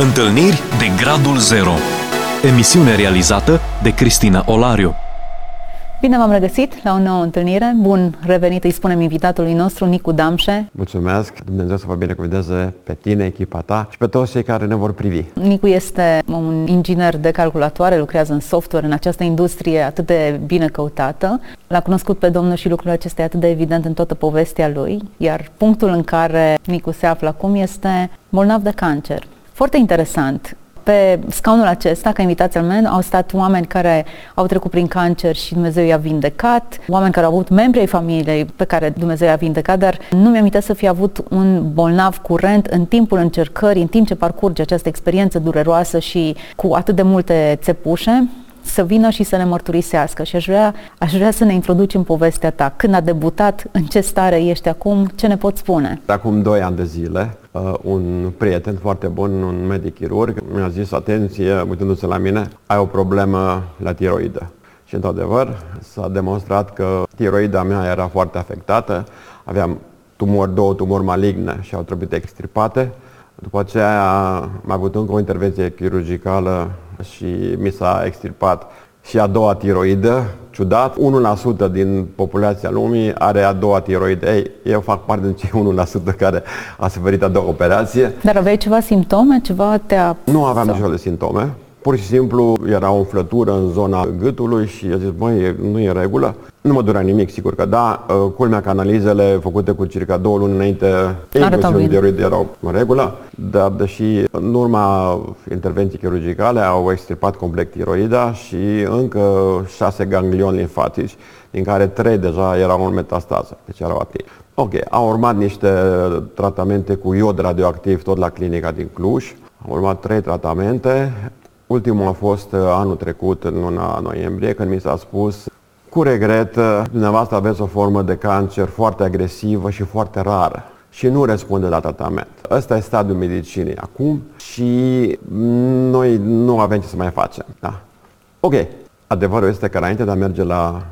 Întâlniri 0.00 0.62
de 0.78 1.02
Gradul 1.02 1.36
Zero 1.36 1.72
Emisiune 2.50 2.94
realizată 2.96 3.60
de 3.82 3.94
Cristina 3.94 4.44
Olariu 4.46 4.94
Bine 6.00 6.16
v-am 6.16 6.30
regăsit 6.30 6.84
la 6.84 6.92
o 6.92 6.98
nouă 6.98 7.22
întâlnire. 7.22 7.74
Bun 7.80 8.18
revenit, 8.26 8.64
îi 8.64 8.70
spunem 8.70 9.00
invitatului 9.00 9.52
nostru, 9.52 9.84
Nicu 9.84 10.12
Damșe. 10.12 10.68
Mulțumesc, 10.72 11.38
Dumnezeu 11.44 11.76
să 11.76 11.84
vă 11.86 11.94
binecuvânteze 11.94 12.74
pe 12.84 12.94
tine, 12.94 13.24
echipa 13.24 13.60
ta 13.60 13.88
și 13.90 13.98
pe 13.98 14.06
toți 14.06 14.30
cei 14.30 14.42
care 14.42 14.66
ne 14.66 14.74
vor 14.74 14.92
privi. 14.92 15.24
Nicu 15.32 15.66
este 15.66 16.22
un 16.26 16.66
inginer 16.66 17.16
de 17.16 17.30
calculatoare, 17.30 17.98
lucrează 17.98 18.32
în 18.32 18.40
software, 18.40 18.86
în 18.86 18.92
această 18.92 19.24
industrie 19.24 19.80
atât 19.80 20.06
de 20.06 20.40
bine 20.46 20.66
căutată. 20.66 21.40
L-a 21.66 21.80
cunoscut 21.80 22.18
pe 22.18 22.28
Domnul 22.28 22.56
și 22.56 22.68
lucrul 22.68 22.90
acesta 22.90 23.22
e 23.22 23.24
atât 23.24 23.40
de 23.40 23.48
evident 23.48 23.84
în 23.84 23.92
toată 23.92 24.14
povestea 24.14 24.68
lui, 24.68 25.02
iar 25.16 25.50
punctul 25.56 25.88
în 25.88 26.02
care 26.02 26.58
Nicu 26.64 26.92
se 26.92 27.06
află 27.06 27.28
acum 27.28 27.54
este 27.54 28.10
bolnav 28.28 28.62
de 28.62 28.70
cancer. 28.70 29.22
Foarte 29.58 29.76
interesant 29.76 30.56
pe 30.82 31.18
scaunul 31.28 31.66
acesta, 31.66 32.12
ca 32.12 32.22
invitați 32.22 32.56
al 32.56 32.64
meu, 32.64 32.86
au 32.86 33.00
stat 33.00 33.32
oameni 33.34 33.66
care 33.66 34.06
au 34.34 34.46
trecut 34.46 34.70
prin 34.70 34.86
cancer 34.86 35.36
și 35.36 35.52
Dumnezeu 35.52 35.84
i-a 35.84 35.96
vindecat, 35.96 36.78
oameni 36.88 37.12
care 37.12 37.26
au 37.26 37.32
avut 37.32 37.48
membri 37.48 37.78
ai 37.80 37.86
familiei 37.86 38.44
pe 38.44 38.64
care 38.64 38.90
Dumnezeu 38.98 39.28
i-a 39.28 39.34
vindecat, 39.34 39.78
dar 39.78 39.98
nu 40.10 40.30
mi-am 40.30 40.50
să 40.60 40.72
fi 40.72 40.88
avut 40.88 41.24
un 41.30 41.72
bolnav 41.72 42.18
curent 42.18 42.66
în 42.66 42.84
timpul 42.84 43.18
încercării, 43.18 43.82
în 43.82 43.88
timp 43.88 44.06
ce 44.06 44.14
parcurge 44.14 44.62
această 44.62 44.88
experiență 44.88 45.38
dureroasă 45.38 45.98
și 45.98 46.36
cu 46.56 46.74
atât 46.74 46.94
de 46.94 47.02
multe 47.02 47.58
țepușe, 47.62 48.28
să 48.68 48.84
vină 48.84 49.10
și 49.10 49.22
să 49.22 49.36
ne 49.36 49.44
mărturisească 49.44 50.22
și 50.22 50.36
aș 50.36 50.46
vrea, 50.46 50.74
aș 50.98 51.12
vrea 51.12 51.30
să 51.30 51.44
ne 51.44 51.52
introduci 51.52 51.94
în 51.94 52.02
povestea 52.02 52.50
ta. 52.50 52.72
Când 52.76 52.94
a 52.94 53.00
debutat, 53.00 53.64
în 53.72 53.82
ce 53.82 54.00
stare 54.00 54.44
ești 54.44 54.68
acum, 54.68 55.10
ce 55.14 55.26
ne 55.26 55.36
poți 55.36 55.60
spune? 55.60 56.00
Acum 56.06 56.42
2 56.42 56.60
ani 56.60 56.76
de 56.76 56.84
zile, 56.84 57.20
uh, 57.20 57.47
un 57.82 58.32
prieten 58.36 58.76
foarte 58.76 59.06
bun, 59.06 59.42
un 59.42 59.66
medic 59.66 59.94
chirurg, 59.94 60.42
mi-a 60.52 60.68
zis, 60.68 60.92
atenție, 60.92 61.60
uitându-se 61.60 62.06
la 62.06 62.18
mine, 62.18 62.48
ai 62.66 62.78
o 62.78 62.84
problemă 62.84 63.62
la 63.76 63.92
tiroidă. 63.92 64.50
Și 64.84 64.94
într-adevăr 64.94 65.62
s-a 65.80 66.08
demonstrat 66.08 66.72
că 66.72 67.02
tiroida 67.16 67.62
mea 67.62 67.90
era 67.90 68.06
foarte 68.06 68.38
afectată, 68.38 69.04
aveam 69.44 69.78
tumori, 70.16 70.54
două 70.54 70.74
tumori 70.74 71.04
maligne 71.04 71.58
și 71.60 71.74
au 71.74 71.82
trebuit 71.82 72.12
extirpate. 72.12 72.92
După 73.34 73.58
aceea 73.58 74.12
am 74.36 74.70
avut 74.70 74.94
încă 74.94 75.12
o 75.12 75.18
intervenție 75.18 75.72
chirurgicală 75.72 76.70
și 77.02 77.56
mi 77.58 77.70
s-a 77.70 78.02
extirpat 78.04 78.66
și 79.08 79.18
a 79.18 79.26
doua 79.26 79.54
tiroidă. 79.54 80.24
Ciudat, 80.50 80.96
1% 81.68 81.72
din 81.72 82.06
populația 82.14 82.70
lumii 82.70 83.14
are 83.14 83.42
a 83.42 83.52
doua 83.52 83.80
tiroidă. 83.80 84.30
Ei, 84.30 84.50
eu 84.64 84.80
fac 84.80 85.04
parte 85.04 85.26
din 85.26 85.34
cei 85.34 85.50
1% 86.12 86.16
care 86.16 86.42
a 86.78 86.88
suferit 86.88 87.22
a 87.22 87.28
doua 87.28 87.48
operație. 87.48 88.12
Dar 88.22 88.36
aveai 88.36 88.56
ceva 88.56 88.80
simptome? 88.80 89.40
Ceva 89.40 89.78
te-a... 89.86 90.16
Nu 90.24 90.44
aveam 90.44 90.66
niciun 90.66 90.80
fel 90.80 90.90
de 90.90 90.96
simptome. 90.96 91.54
Pur 91.88 91.96
și 91.98 92.06
simplu 92.06 92.56
era 92.66 92.90
o 92.90 92.96
umflătură 92.96 93.52
în 93.52 93.70
zona 93.70 94.08
gâtului 94.18 94.66
și 94.66 94.86
a 94.92 94.96
zis, 94.96 95.10
băi, 95.10 95.56
nu 95.72 95.78
e 95.78 95.88
în 95.88 95.94
regulă. 95.94 96.34
Nu 96.60 96.72
mă 96.72 96.82
durea 96.82 97.00
nimic, 97.00 97.30
sigur 97.30 97.54
că 97.54 97.64
da. 97.64 98.06
Uh, 98.08 98.32
culmea 98.36 98.60
că 98.60 98.68
analizele 98.68 99.38
făcute 99.42 99.70
cu 99.70 99.84
circa 99.84 100.16
două 100.16 100.38
luni 100.38 100.54
înainte, 100.54 101.16
inclusiv 101.34 101.90
de 102.14 102.22
erau 102.22 102.46
în 102.60 102.72
regulă, 102.72 103.14
dar 103.50 103.70
deși 103.70 104.24
în 104.30 104.54
urma 104.54 105.18
intervenției 105.50 106.00
chirurgicale 106.00 106.60
au 106.60 106.92
extirpat 106.92 107.36
complet 107.36 107.70
tiroida 107.70 108.32
și 108.32 108.86
încă 108.90 109.22
șase 109.76 110.04
ganglioni 110.04 110.56
limfatici, 110.56 111.16
din 111.50 111.64
care 111.64 111.86
trei 111.86 112.18
deja 112.18 112.58
erau 112.58 112.86
în 112.86 112.94
metastază, 112.94 113.58
deci 113.64 113.80
erau 113.80 113.96
activi. 113.96 114.28
Ok, 114.54 114.72
au 114.90 115.08
urmat 115.08 115.36
niște 115.36 115.68
tratamente 116.34 116.94
cu 116.94 117.14
iod 117.14 117.38
radioactiv 117.38 118.02
tot 118.02 118.18
la 118.18 118.28
clinica 118.28 118.70
din 118.70 118.88
Cluj. 118.92 119.34
Au 119.68 119.74
urmat 119.74 120.00
trei 120.00 120.20
tratamente. 120.20 121.12
Ultimul 121.68 122.06
a 122.06 122.12
fost 122.12 122.52
uh, 122.52 122.60
anul 122.60 122.96
trecut, 122.96 123.44
în 123.44 123.60
luna 123.60 123.98
noiembrie, 124.02 124.52
când 124.52 124.70
mi 124.70 124.80
s-a 124.80 124.96
spus 124.96 125.46
cu 125.88 126.02
regret, 126.02 126.56
uh, 126.56 126.82
dumneavoastră 126.90 127.36
aveți 127.36 127.60
o 127.60 127.66
formă 127.66 128.02
de 128.02 128.16
cancer 128.16 128.66
foarte 128.66 129.02
agresivă 129.02 129.70
și 129.70 129.82
foarte 129.82 130.20
rară 130.20 130.62
și 130.90 131.06
nu 131.06 131.24
răspunde 131.24 131.66
la 131.66 131.80
tratament. 131.80 132.28
Ăsta 132.50 132.76
e 132.76 132.80
stadiul 132.80 133.16
medicinii 133.16 133.76
acum 133.76 134.22
și 134.36 135.18
noi 135.90 136.16
nu 136.16 136.60
avem 136.60 136.80
ce 136.80 136.86
să 136.86 136.96
mai 136.96 137.10
facem. 137.10 137.44
Da. 137.60 137.80
Ok, 138.40 138.54
adevărul 139.06 139.48
este 139.48 139.68
că 139.68 139.78
înainte 139.78 140.04
de 140.04 140.10
a 140.10 140.14
merge 140.14 140.42
la, 140.42 140.82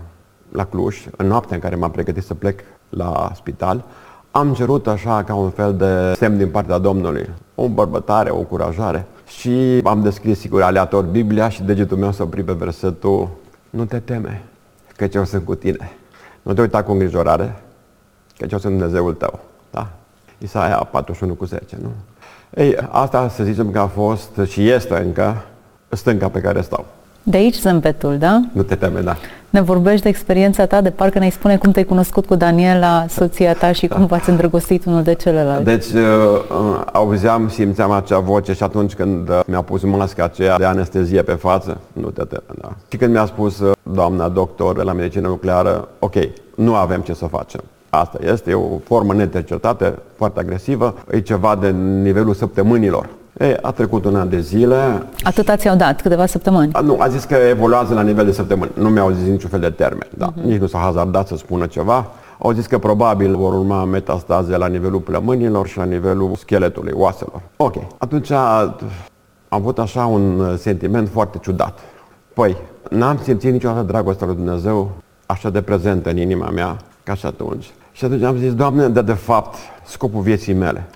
la 0.53 0.65
Cluj, 0.65 1.07
în 1.17 1.27
noaptea 1.27 1.57
în 1.57 1.63
care 1.63 1.75
m-am 1.75 1.91
pregătit 1.91 2.23
să 2.23 2.35
plec 2.35 2.61
la 2.89 3.31
spital, 3.35 3.85
am 4.31 4.55
cerut 4.55 4.87
așa 4.87 5.23
ca 5.23 5.35
un 5.35 5.51
fel 5.51 5.75
de 5.77 6.13
semn 6.17 6.39
din 6.39 6.49
partea 6.49 6.79
Domnului, 6.79 7.31
o 7.55 7.63
îmbărbătare, 7.63 8.31
o 8.31 8.39
încurajare. 8.39 9.07
Și 9.27 9.81
am 9.85 10.03
descris, 10.03 10.39
sigur, 10.39 10.63
aleator 10.63 11.05
Biblia 11.05 11.49
și 11.49 11.63
degetul 11.63 11.97
meu 11.97 12.13
s-a 12.13 12.23
oprit 12.23 12.45
pe 12.45 12.53
versetul 12.53 13.29
Nu 13.71 13.85
te 13.85 13.99
teme, 13.99 14.43
căci 14.97 15.15
eu 15.15 15.25
sunt 15.25 15.45
cu 15.45 15.55
tine. 15.55 15.93
Nu 16.43 16.53
te 16.55 16.61
uita 16.61 16.83
cu 16.83 16.93
îngrijorare, 16.93 17.63
căci 18.37 18.53
eu 18.53 18.59
sunt 18.59 18.73
Dumnezeul 18.73 19.15
tău. 19.15 19.41
Da? 19.71 19.89
Isaia 20.39 20.77
41 20.77 21.35
cu 21.35 21.45
10, 21.45 21.77
nu? 21.83 21.91
Ei, 22.55 22.77
asta 22.91 23.29
să 23.29 23.45
zicem 23.45 23.71
că 23.71 23.79
a 23.79 23.87
fost 23.87 24.41
și 24.49 24.69
este 24.69 24.97
încă 24.99 25.45
stânca 25.89 26.29
pe 26.29 26.41
care 26.41 26.61
stau. 26.61 26.87
De 27.29 27.37
aici 27.37 27.61
zâmbetul, 27.61 28.19
da? 28.19 28.41
Nu 28.53 28.63
te 28.63 28.75
teme, 28.75 29.01
da. 29.01 29.17
Ne 29.51 29.61
vorbești 29.61 30.03
de 30.03 30.09
experiența 30.09 30.67
ta, 30.67 30.81
de 30.81 30.91
parcă 30.91 31.19
ne-ai 31.19 31.31
spune 31.31 31.57
cum 31.57 31.71
te-ai 31.71 31.85
cunoscut 31.85 32.27
cu 32.27 32.35
Daniela, 32.35 33.07
soția 33.09 33.55
ta 33.55 33.73
și 33.73 33.87
cum 33.87 34.07
v-ați 34.07 34.31
îndrăgostit 34.31 34.85
unul 34.85 35.03
de 35.03 35.15
celălalt. 35.15 35.65
Deci 35.65 35.85
uh, 35.85 36.01
uh, 36.01 36.81
auzeam, 36.93 37.49
simțeam 37.49 37.91
acea 37.91 38.19
voce 38.19 38.53
și 38.53 38.63
atunci 38.63 38.95
când 38.95 39.29
uh, 39.29 39.41
mi-a 39.47 39.63
pus 39.63 39.83
masca 39.83 40.25
aceea 40.25 40.59
de 40.59 40.65
anestezie 40.65 41.23
pe 41.23 41.33
față, 41.33 41.79
nu 41.93 42.11
te 42.11 42.25
teme, 42.25 42.59
da. 42.61 42.69
Și 42.89 42.97
când 42.97 43.13
mi-a 43.13 43.27
spus 43.27 43.59
uh, 43.59 43.73
doamna 43.83 44.29
doctor 44.29 44.85
la 44.85 44.93
medicină 44.93 45.29
nucleară, 45.29 45.89
ok, 45.99 46.15
nu 46.55 46.75
avem 46.75 47.01
ce 47.01 47.15
să 47.15 47.27
facem. 47.27 47.61
Asta 47.91 48.19
este, 48.33 48.51
e 48.51 48.55
o 48.55 48.79
formă 48.85 49.13
netercetată, 49.13 49.99
foarte 50.17 50.41
agresivă, 50.41 50.95
e 51.11 51.21
ceva 51.21 51.57
de 51.61 51.71
nivelul 52.03 52.35
săptămânilor. 52.35 53.09
E, 53.39 53.59
a 53.63 53.71
trecut 53.71 54.05
un 54.05 54.17
an 54.17 54.29
de 54.29 54.41
zile. 54.41 55.07
Atâta 55.23 55.57
ți-au 55.57 55.77
dat, 55.77 56.03
câteva 56.03 56.27
săptămâni? 56.27 56.73
A, 56.73 56.81
nu, 56.81 56.97
a 57.01 57.09
zis 57.09 57.25
că 57.25 57.35
evoluează 57.35 57.95
la 57.95 58.03
nivel 58.03 58.25
de 58.25 58.33
săptămâni. 58.33 58.71
Nu 58.75 58.89
mi-au 58.89 59.11
zis 59.11 59.27
niciun 59.29 59.51
fel 59.51 59.61
de 59.61 59.71
termen. 59.71 60.09
Da. 60.17 60.33
Uh-huh. 60.33 60.45
Nici 60.45 60.61
nu 60.61 60.67
s-a 60.67 60.79
hazardat 60.79 61.27
să 61.27 61.37
spună 61.37 61.67
ceva. 61.67 62.07
Au 62.39 62.53
zis 62.53 62.67
că 62.67 62.79
probabil 62.79 63.37
vor 63.37 63.53
urma 63.53 63.85
metastaze 63.85 64.57
la 64.57 64.67
nivelul 64.67 65.01
plămânilor 65.01 65.67
și 65.67 65.79
la 65.79 65.85
nivelul 65.85 66.35
scheletului, 66.37 66.93
oaselor. 66.95 67.41
Ok. 67.57 67.75
Atunci 67.99 68.31
am 68.31 68.77
avut 69.49 69.79
așa 69.79 70.07
un 70.07 70.57
sentiment 70.57 71.09
foarte 71.09 71.39
ciudat. 71.43 71.79
Păi, 72.35 72.57
n-am 72.91 73.19
simțit 73.23 73.53
niciodată 73.53 73.83
dragostea 73.83 74.27
lui 74.27 74.37
Dumnezeu 74.37 74.91
așa 75.27 75.51
de 75.51 75.61
prezentă 75.61 76.11
în 76.11 76.17
inima 76.17 76.49
mea 76.49 76.77
ca 77.03 77.15
și 77.15 77.27
atunci. 77.27 77.71
Și 77.93 78.05
atunci 78.05 78.23
am 78.23 78.37
zis, 78.37 78.55
Doamne, 78.55 78.89
de 78.89 79.03
de 79.03 79.13
fapt 79.13 79.55
scopul 79.85 80.21
vieții 80.21 80.53
mele 80.55 80.87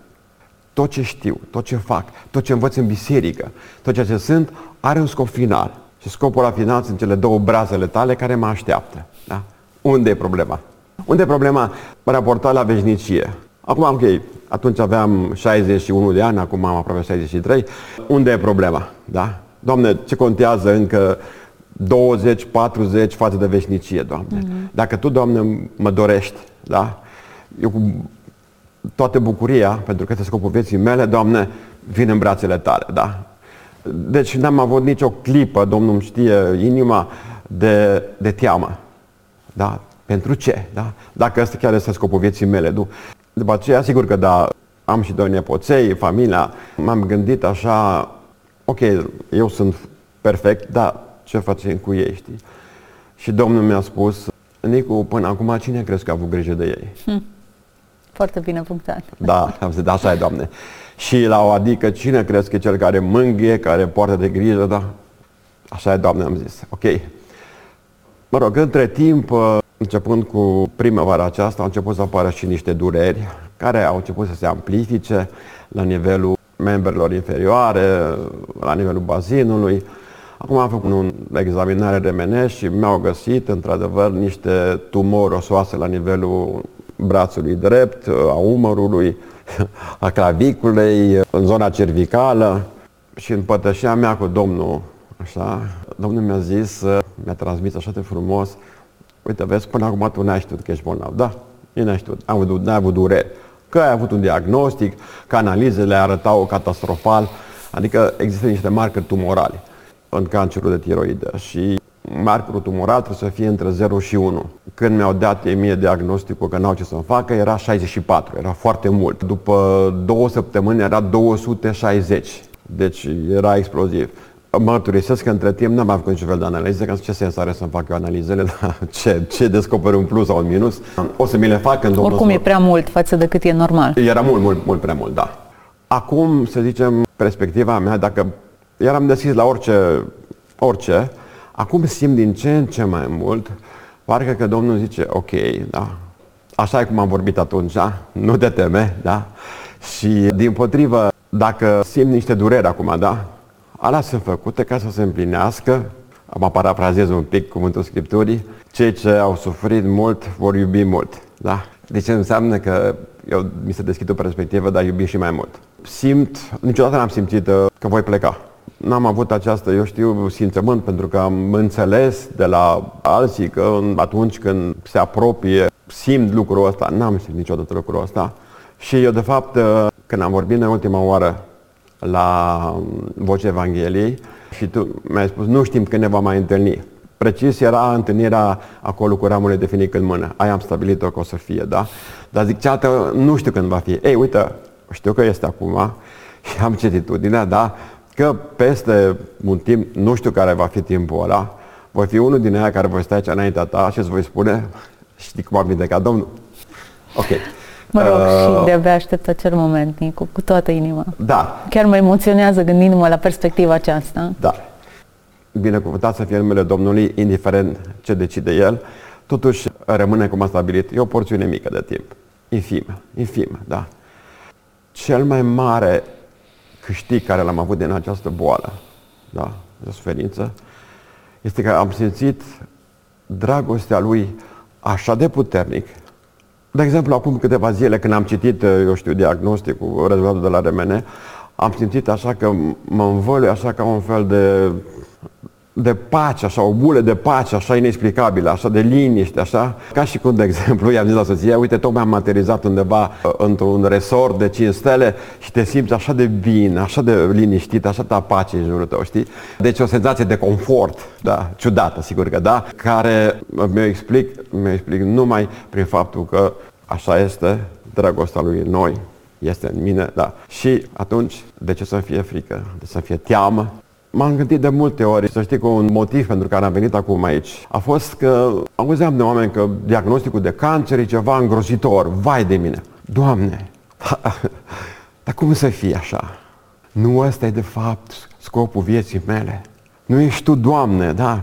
tot 0.72 0.90
ce 0.90 1.02
știu, 1.02 1.40
tot 1.50 1.64
ce 1.64 1.76
fac, 1.76 2.04
tot 2.30 2.42
ce 2.42 2.52
învăț 2.52 2.76
în 2.76 2.86
biserică, 2.86 3.50
tot 3.82 3.94
ceea 3.94 4.06
ce 4.06 4.16
sunt, 4.16 4.52
are 4.80 5.00
un 5.00 5.06
scop 5.06 5.28
final. 5.28 5.78
Și 6.00 6.08
scopul 6.08 6.42
la 6.42 6.50
final 6.50 6.82
sunt 6.82 6.98
cele 6.98 7.14
două 7.14 7.38
brazele 7.38 7.86
tale 7.86 8.14
care 8.14 8.34
mă 8.34 8.46
așteaptă. 8.46 9.04
Da? 9.26 9.42
Unde 9.80 10.10
e 10.10 10.14
problema? 10.14 10.60
Unde 11.04 11.22
e 11.22 11.26
problema 11.26 11.72
raportat 12.04 12.52
la 12.52 12.62
veșnicie? 12.62 13.34
Acum, 13.60 13.82
ok, 13.82 14.02
atunci 14.48 14.78
aveam 14.78 15.32
61 15.34 16.12
de 16.12 16.22
ani, 16.22 16.38
acum 16.38 16.64
am 16.64 16.76
aproape 16.76 17.02
63. 17.02 17.64
Unde 18.08 18.30
e 18.30 18.38
problema? 18.38 18.88
Da? 19.04 19.40
Doamne, 19.58 19.98
ce 20.06 20.14
contează 20.14 20.74
încă 20.74 21.18
20, 21.72 22.44
40 22.44 23.14
față 23.14 23.36
de 23.36 23.46
veșnicie, 23.46 24.02
Doamne? 24.02 24.38
Mm-hmm. 24.38 24.70
Dacă 24.70 24.96
Tu, 24.96 25.08
Doamne, 25.08 25.70
mă 25.76 25.90
dorești, 25.90 26.38
da? 26.62 27.02
Eu 27.60 27.70
cu 27.70 28.08
toată 28.94 29.18
bucuria, 29.18 29.70
pentru 29.70 30.06
că 30.06 30.12
este 30.12 30.24
scopul 30.24 30.50
vieții 30.50 30.76
mele, 30.76 31.06
Doamne, 31.06 31.48
vin 31.92 32.10
în 32.10 32.18
brațele 32.18 32.58
Tale, 32.58 32.86
da? 32.94 33.22
Deci 33.92 34.36
n-am 34.36 34.58
avut 34.58 34.84
nicio 34.84 35.10
clipă, 35.10 35.64
Domnul 35.64 35.92
îmi 35.92 36.02
știe 36.02 36.34
inima, 36.58 37.08
de, 37.46 38.02
de 38.18 38.30
teamă. 38.30 38.78
Da? 39.52 39.80
Pentru 40.04 40.34
ce? 40.34 40.66
Da? 40.74 40.92
Dacă 41.12 41.40
ăsta 41.40 41.58
chiar 41.58 41.74
este 41.74 41.92
scopul 41.92 42.18
vieții 42.18 42.46
mele. 42.46 42.70
Nu? 42.70 42.88
După 43.32 43.52
aceea, 43.52 43.82
sigur 43.82 44.06
că 44.06 44.16
da, 44.16 44.48
am 44.84 45.02
și 45.02 45.12
doi 45.12 45.30
nepoței, 45.30 45.94
familia. 45.94 46.52
M-am 46.76 47.04
gândit 47.04 47.44
așa, 47.44 48.10
ok, 48.64 48.80
eu 49.30 49.48
sunt 49.48 49.74
perfect, 50.20 50.70
dar 50.72 51.00
ce 51.24 51.38
facem 51.38 51.76
cu 51.76 51.94
ei, 51.94 52.14
știi? 52.14 52.36
Și 53.16 53.32
Domnul 53.32 53.62
mi-a 53.62 53.80
spus, 53.80 54.28
Nicu, 54.60 55.04
până 55.08 55.26
acum 55.26 55.56
cine 55.56 55.82
crezi 55.82 56.04
că 56.04 56.10
a 56.10 56.14
avut 56.14 56.28
grijă 56.28 56.52
de 56.54 56.64
ei? 56.64 56.88
Hmm. 57.04 57.24
Foarte 58.20 58.40
bine 58.40 58.62
punctat. 58.62 59.02
Da, 59.16 59.56
am 59.60 59.72
zis, 59.72 59.82
da, 59.82 59.92
așa 59.92 60.12
e, 60.12 60.16
Doamne. 60.16 60.48
Și 60.96 61.24
la 61.24 61.44
o 61.44 61.50
adică, 61.50 61.90
cine 61.90 62.24
crezi 62.24 62.50
că 62.50 62.56
e 62.56 62.58
cel 62.58 62.76
care 62.76 62.98
mângâie, 62.98 63.58
care 63.58 63.86
poartă 63.86 64.16
de 64.16 64.28
grijă, 64.28 64.66
da? 64.66 64.84
Așa 65.68 65.92
e, 65.92 65.96
Doamne, 65.96 66.24
am 66.24 66.36
zis. 66.36 66.62
Ok. 66.68 66.82
Mă 68.28 68.38
rog, 68.38 68.56
între 68.56 68.86
timp, 68.86 69.30
uh, 69.30 69.58
începând 69.76 70.22
cu 70.22 70.70
primăvara 70.76 71.24
aceasta, 71.24 71.58
au 71.58 71.64
început 71.64 71.94
să 71.94 72.02
apară 72.02 72.30
și 72.30 72.46
niște 72.46 72.72
dureri 72.72 73.28
care 73.56 73.82
au 73.82 73.96
început 73.96 74.26
să 74.26 74.34
se 74.34 74.46
amplifice 74.46 75.28
la 75.68 75.82
nivelul 75.82 76.36
membrilor 76.56 77.12
inferioare, 77.12 78.14
la 78.60 78.74
nivelul 78.74 79.02
bazinului. 79.02 79.84
Acum 80.38 80.58
am 80.58 80.68
făcut 80.68 80.90
un 80.90 81.12
examinare 81.34 82.08
RMN 82.08 82.46
și 82.46 82.66
mi-au 82.66 82.98
găsit, 82.98 83.48
într-adevăr, 83.48 84.10
niște 84.10 84.80
tumori 84.90 85.34
osoase 85.34 85.76
la 85.76 85.86
nivelul 85.86 86.62
brațului 87.06 87.54
drept, 87.54 88.08
a 88.08 88.34
umărului, 88.34 89.16
a 89.98 90.10
claviculei, 90.10 91.20
în 91.30 91.46
zona 91.46 91.68
cervicală. 91.70 92.66
Și 93.16 93.32
în 93.32 93.42
pătășia 93.42 93.94
mea 93.94 94.16
cu 94.16 94.26
Domnul, 94.26 94.80
așa, 95.16 95.60
Domnul 95.96 96.22
mi-a 96.22 96.38
zis, 96.38 96.82
mi-a 97.24 97.34
transmis 97.34 97.74
așa 97.74 97.90
de 97.90 98.00
frumos, 98.00 98.56
uite, 99.22 99.44
vezi, 99.44 99.68
până 99.68 99.84
acum 99.84 100.10
tu 100.12 100.22
n-ai 100.22 100.40
știut 100.40 100.60
că 100.60 100.70
ești 100.70 100.84
bolnav. 100.84 101.12
Da, 101.14 101.34
eu 101.72 101.84
n-ai 101.84 101.98
știut, 101.98 102.20
am 102.24 102.40
avut, 102.40 102.64
n-ai 102.64 102.74
avut 102.74 102.94
dureri. 102.94 103.26
Că 103.68 103.78
ai 103.78 103.90
avut 103.90 104.10
un 104.10 104.20
diagnostic, 104.20 104.98
că 105.26 105.36
analizele 105.36 105.94
arătau 105.94 106.46
catastrofal, 106.46 107.28
adică 107.70 108.14
există 108.16 108.46
niște 108.46 108.68
marcări 108.68 109.04
tumorale 109.04 109.62
în 110.08 110.24
cancerul 110.24 110.70
de 110.70 110.78
tiroidă 110.78 111.32
și 111.36 111.79
markerul 112.00 112.60
tumoral 112.60 113.00
trebuie 113.02 113.30
să 113.30 113.36
fie 113.36 113.46
între 113.46 113.70
0 113.70 113.98
și 113.98 114.14
1. 114.14 114.44
Când 114.74 114.96
mi-au 114.96 115.12
dat 115.12 115.54
mie 115.54 115.76
diagnosticul 115.76 116.48
că 116.48 116.58
n-au 116.58 116.74
ce 116.74 116.84
să-mi 116.84 117.02
facă, 117.06 117.32
era 117.32 117.56
64, 117.56 118.36
era 118.38 118.52
foarte 118.52 118.88
mult. 118.88 119.22
După 119.22 119.94
două 120.04 120.28
săptămâni 120.28 120.80
era 120.80 121.00
260, 121.00 122.42
deci 122.62 123.08
era 123.30 123.56
exploziv. 123.56 124.10
Mărturisesc 124.58 125.22
că 125.22 125.30
între 125.30 125.52
timp 125.52 125.74
n-am 125.74 125.90
avut 125.90 126.06
niciun 126.06 126.28
fel 126.28 126.38
de 126.38 126.44
analize, 126.44 126.84
că 126.84 126.94
ce 126.94 127.12
sens 127.12 127.36
are 127.36 127.52
să-mi 127.52 127.70
fac 127.70 127.88
eu 127.88 127.96
analizele, 127.96 128.44
dar 128.60 128.76
ce, 128.90 129.22
ce 129.28 129.48
descoper 129.48 129.94
un 129.94 130.04
plus 130.04 130.26
sau 130.26 130.36
un 130.38 130.46
minus, 130.48 130.80
o 131.16 131.26
să 131.26 131.36
mi 131.36 131.46
le 131.46 131.56
fac 131.56 131.84
în 131.84 131.96
Oricum 131.96 132.28
e 132.28 132.38
prea 132.38 132.58
mult 132.58 132.88
față 132.88 133.16
de 133.16 133.26
cât 133.26 133.42
e 133.42 133.52
normal. 133.52 133.96
Era 133.96 134.20
mult, 134.20 134.42
mult, 134.42 134.66
mult 134.66 134.80
prea 134.80 134.94
mult, 134.94 135.14
da. 135.14 135.46
Acum, 135.86 136.44
să 136.44 136.60
zicem, 136.60 137.04
perspectiva 137.16 137.78
mea, 137.78 137.96
dacă 137.96 138.26
eram 138.76 139.06
deschis 139.06 139.32
la 139.32 139.44
orice, 139.44 140.04
orice, 140.58 141.10
acum 141.60 141.86
simt 141.86 142.14
din 142.14 142.34
ce 142.34 142.56
în 142.56 142.66
ce 142.66 142.84
mai 142.84 143.06
mult, 143.08 143.50
parcă 144.04 144.32
că 144.32 144.46
Domnul 144.46 144.78
zice, 144.78 145.06
ok, 145.08 145.30
da, 145.70 145.96
așa 146.54 146.80
e 146.80 146.84
cum 146.84 146.98
am 146.98 147.08
vorbit 147.08 147.38
atunci, 147.38 147.72
da? 147.72 147.98
nu 148.12 148.36
te 148.36 148.48
teme, 148.48 148.96
da? 149.02 149.26
Și 149.96 150.08
din 150.34 150.52
potrivă, 150.52 151.08
dacă 151.28 151.82
simt 151.84 152.10
niște 152.10 152.34
dureri 152.34 152.66
acum, 152.66 152.96
da? 152.98 153.24
Alea 153.78 154.00
sunt 154.00 154.22
făcute 154.22 154.62
ca 154.62 154.78
să 154.78 154.90
se 154.90 155.02
împlinească, 155.02 155.90
am 156.26 156.50
parafrazez 156.50 157.10
un 157.10 157.22
pic 157.22 157.48
cuvântul 157.48 157.82
Scripturii, 157.82 158.44
cei 158.72 158.92
ce 158.92 159.10
au 159.10 159.36
suferit 159.36 159.84
mult 159.84 160.36
vor 160.36 160.54
iubi 160.54 160.84
mult. 160.84 161.22
Da? 161.36 161.64
Deci 161.86 162.08
înseamnă 162.08 162.58
că 162.58 162.96
eu 163.28 163.46
mi 163.64 163.72
se 163.72 163.82
deschid 163.82 164.10
o 164.10 164.14
perspectivă, 164.14 164.70
dar 164.70 164.84
iubi 164.84 165.04
și 165.04 165.16
mai 165.16 165.30
mult. 165.30 165.60
Simt, 165.82 166.38
niciodată 166.60 166.96
n-am 166.96 167.08
simțit 167.08 167.46
uh, 167.46 167.66
că 167.78 167.88
voi 167.88 168.02
pleca. 168.02 168.49
N-am 168.80 169.06
avut 169.06 169.32
această, 169.32 169.70
eu 169.70 169.84
știu, 169.84 170.28
simțământ, 170.28 170.84
pentru 170.84 171.08
că 171.08 171.18
am 171.18 171.52
înțeles 171.52 172.28
de 172.36 172.44
la 172.44 172.92
alții 173.02 173.48
că 173.48 173.78
atunci 173.96 174.38
când 174.38 174.74
se 174.82 174.98
apropie, 174.98 175.66
simt 175.86 176.32
lucrul 176.32 176.66
ăsta. 176.66 176.88
N-am 176.96 177.16
simțit 177.16 177.34
niciodată 177.34 177.74
lucrul 177.74 178.02
ăsta. 178.02 178.32
Și 178.76 179.02
eu, 179.02 179.10
de 179.10 179.20
fapt, 179.20 179.56
uh, 179.56 179.86
când 180.06 180.22
am 180.22 180.30
vorbit 180.30 180.60
în 180.60 180.68
ultima 180.68 181.00
oară 181.00 181.44
la 181.98 182.58
um, 182.76 183.12
Vocea 183.14 183.48
Evangheliei 183.48 184.18
și 184.56 184.66
tu 184.66 184.88
mi-ai 185.02 185.28
spus, 185.28 185.46
nu 185.46 185.62
știm 185.62 185.84
când 185.84 186.02
ne 186.02 186.08
vom 186.08 186.22
mai 186.22 186.36
întâlni. 186.36 186.84
Precis 187.16 187.60
era 187.60 187.94
întâlnirea 187.94 188.58
acolo 188.80 189.16
cu 189.16 189.26
ramurile 189.26 189.58
de 189.58 189.66
finic 189.66 189.94
în 189.94 190.04
mână. 190.04 190.34
Aia 190.36 190.52
am 190.52 190.60
stabilit-o 190.60 191.10
că 191.10 191.18
o 191.18 191.22
să 191.22 191.36
fie, 191.36 191.64
da? 191.68 191.86
Dar 192.30 192.44
zic, 192.44 192.58
cealaltă, 192.58 193.12
nu 193.16 193.36
știu 193.36 193.52
când 193.52 193.66
va 193.66 193.78
fi. 193.78 193.98
Ei, 194.02 194.14
uite, 194.14 194.52
știu 194.92 195.12
că 195.12 195.24
este 195.24 195.46
acum 195.46 195.92
și 196.48 196.62
am 196.62 196.74
certitudinea, 196.74 197.44
da? 197.44 197.74
Că 198.20 198.36
peste 198.56 199.16
un 199.44 199.58
timp, 199.58 199.94
nu 199.94 200.14
știu 200.14 200.30
care 200.30 200.52
va 200.52 200.66
fi 200.66 200.80
timpul 200.80 201.22
ăla, 201.22 201.58
voi 201.90 202.06
fi 202.06 202.18
unul 202.18 202.40
din 202.40 202.56
aia 202.56 202.70
care 202.70 202.86
voi 202.86 203.02
sta 203.02 203.14
aici 203.14 203.26
înaintea 203.26 203.64
ta 203.64 203.90
și 203.90 203.98
îți 203.98 204.08
voi 204.08 204.22
spune, 204.22 204.68
știi 205.16 205.42
cum 205.42 205.58
am 205.58 205.66
vindecat 205.66 206.02
Domnul? 206.02 206.28
Ok. 207.14 207.26
Mă 207.90 208.02
rog, 208.02 208.18
uh, 208.18 208.58
și 208.58 208.64
de-abia 208.64 208.94
aștept 208.94 209.28
acel 209.28 209.54
moment, 209.54 209.98
Nicu, 209.98 210.28
cu 210.32 210.40
toată 210.40 210.70
inima. 210.70 211.04
Da. 211.16 211.64
Chiar 211.68 211.84
mă 211.84 211.96
emoționează 211.96 212.62
gândindu-mă 212.62 213.08
la 213.08 213.16
perspectiva 213.16 213.72
aceasta. 213.72 214.32
Da. 214.40 214.54
Binecuvântat 215.52 216.14
să 216.14 216.24
fie 216.24 216.36
numele 216.36 216.62
Domnului, 216.62 217.12
indiferent 217.14 217.78
ce 218.00 218.14
decide 218.14 218.52
El, 218.52 218.82
totuși 219.26 219.68
rămâne 219.84 220.26
cum 220.26 220.42
a 220.42 220.46
stabilit. 220.46 220.90
E 220.92 221.00
o 221.00 221.04
porțiune 221.04 221.44
mică 221.44 221.68
de 221.72 221.82
timp. 221.86 222.16
Infimă, 222.48 223.00
infimă, 223.14 223.58
da. 223.64 223.86
Cel 224.92 225.24
mai 225.24 225.42
mare 225.42 226.02
câștig 226.90 227.26
care 227.26 227.42
l-am 227.42 227.58
avut 227.58 227.78
din 227.78 227.90
această 227.90 228.28
boală, 228.28 228.72
da, 229.30 229.52
de 229.76 229.90
suferință, 229.90 230.52
este 231.40 231.62
că 231.62 231.70
am 231.70 231.90
simțit 231.90 232.42
dragostea 233.26 233.98
Lui 233.98 234.28
așa 234.80 235.14
de 235.14 235.28
puternic. 235.28 235.86
De 236.70 236.82
exemplu, 236.82 237.14
acum 237.14 237.38
câteva 237.38 237.70
zile 237.70 237.98
când 237.98 238.12
am 238.12 238.22
citit, 238.22 238.62
eu 238.62 238.94
știu, 238.94 239.12
diagnosticul, 239.12 240.08
rezultatul 240.08 240.40
de 240.40 240.48
la 240.48 240.60
RMN, 240.60 241.04
am 241.54 241.74
simțit 241.76 242.08
așa 242.08 242.34
că 242.34 242.52
mă 242.84 243.04
învălui 243.04 243.48
așa 243.48 243.72
ca 243.72 243.84
un 243.84 244.00
fel 244.00 244.26
de, 244.26 244.72
de 245.72 245.94
pace, 245.94 246.44
așa, 246.44 246.62
o 246.62 246.72
bulă 246.72 247.00
de 247.00 247.14
pace, 247.14 247.54
așa 247.54 247.76
inexplicabilă, 247.76 248.50
așa 248.50 248.68
de 248.68 248.80
liniște, 248.80 249.40
așa. 249.40 249.76
Ca 249.92 250.04
și 250.04 250.18
cum, 250.18 250.34
de 250.34 250.42
exemplu, 250.42 250.90
i-am 250.90 251.06
zis 251.06 251.14
la 251.14 251.24
soție, 251.24 251.54
uite, 251.54 251.78
tocmai 251.78 252.02
am 252.02 252.08
materializat 252.08 252.64
undeva 252.64 253.10
uh, 253.24 253.32
într-un 253.38 253.84
resort 253.84 254.38
de 254.38 254.48
5 254.48 254.74
stele 254.74 255.14
și 255.38 255.52
te 255.52 255.64
simți 255.64 255.92
așa 255.92 256.12
de 256.12 256.26
bine, 256.26 256.78
așa 256.78 257.02
de 257.02 257.28
liniștit, 257.32 257.86
așa 257.86 258.02
de 258.08 258.22
pace 258.26 258.56
în 258.56 258.64
jurul 258.64 258.86
tău, 258.86 259.02
știi? 259.02 259.26
Deci 259.58 259.78
o 259.78 259.86
senzație 259.86 260.24
de 260.24 260.36
confort, 260.36 260.98
da, 261.22 261.50
ciudată, 261.56 262.02
sigur 262.02 262.28
că 262.28 262.38
da, 262.38 262.64
care 262.76 263.40
mi-o 263.72 263.84
explic, 263.84 264.52
mi 264.52 264.70
explic 264.70 265.00
numai 265.00 265.48
prin 265.68 265.84
faptul 265.84 266.24
că 266.24 266.52
așa 266.86 267.18
este 267.18 267.60
dragostea 267.94 268.40
lui 268.40 268.62
noi, 268.68 268.94
este 269.38 269.70
în 269.74 269.82
mine, 269.82 270.10
da. 270.14 270.34
Și 270.48 270.86
atunci, 270.92 271.44
de 271.58 271.72
ce 271.72 271.84
să 271.84 271.96
fie 271.96 272.20
frică? 272.20 272.66
De 272.78 272.86
să 272.86 273.00
fie 273.00 273.16
teamă? 273.16 273.72
M-am 274.10 274.36
gândit 274.36 274.60
de 274.60 274.68
multe 274.68 275.04
ori, 275.04 275.30
să 275.30 275.42
știi 275.42 275.58
că 275.58 275.66
un 275.66 275.88
motiv 275.92 276.26
pentru 276.26 276.48
care 276.48 276.64
am 276.64 276.72
venit 276.72 276.94
acum 276.94 277.24
aici 277.24 277.66
a 277.68 277.78
fost 277.78 278.14
că 278.14 278.62
auzeam 278.74 279.16
de 279.16 279.22
oameni 279.22 279.50
că 279.50 279.68
diagnosticul 279.84 280.40
de 280.40 280.50
cancer 280.50 280.98
e 280.98 281.04
ceva 281.04 281.38
îngrozitor, 281.38 282.08
vai 282.08 282.44
de 282.44 282.56
mine. 282.56 282.82
Doamne, 283.00 283.70
dar 285.24 285.34
cum 285.34 285.52
să 285.52 285.68
fie 285.68 285.94
așa? 285.94 286.38
Nu 286.92 287.18
ăsta 287.18 287.46
e 287.46 287.50
de 287.50 287.60
fapt 287.60 288.28
scopul 288.38 288.82
vieții 288.82 289.22
mele. 289.26 289.62
Nu 290.06 290.20
ești 290.20 290.42
tu, 290.42 290.54
Doamne, 290.54 291.12
da? 291.12 291.42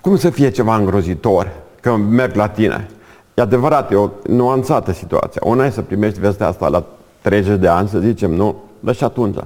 Cum 0.00 0.16
să 0.16 0.30
fie 0.30 0.50
ceva 0.50 0.76
îngrozitor 0.76 1.52
că 1.80 1.96
merg 1.96 2.34
la 2.34 2.48
tine? 2.48 2.88
E 3.34 3.42
adevărat, 3.42 3.92
e 3.92 3.94
o 3.94 4.10
nuanțată 4.26 4.92
situația. 4.92 5.40
Una 5.44 5.64
e 5.64 5.70
să 5.70 5.82
primești 5.82 6.20
vestea 6.20 6.46
asta 6.46 6.68
la 6.68 6.84
30 7.20 7.58
de 7.58 7.68
ani, 7.68 7.88
să 7.88 7.98
zicem, 7.98 8.32
nu? 8.32 8.56
Dar 8.80 8.94
și 8.94 9.04
atunci. 9.04 9.36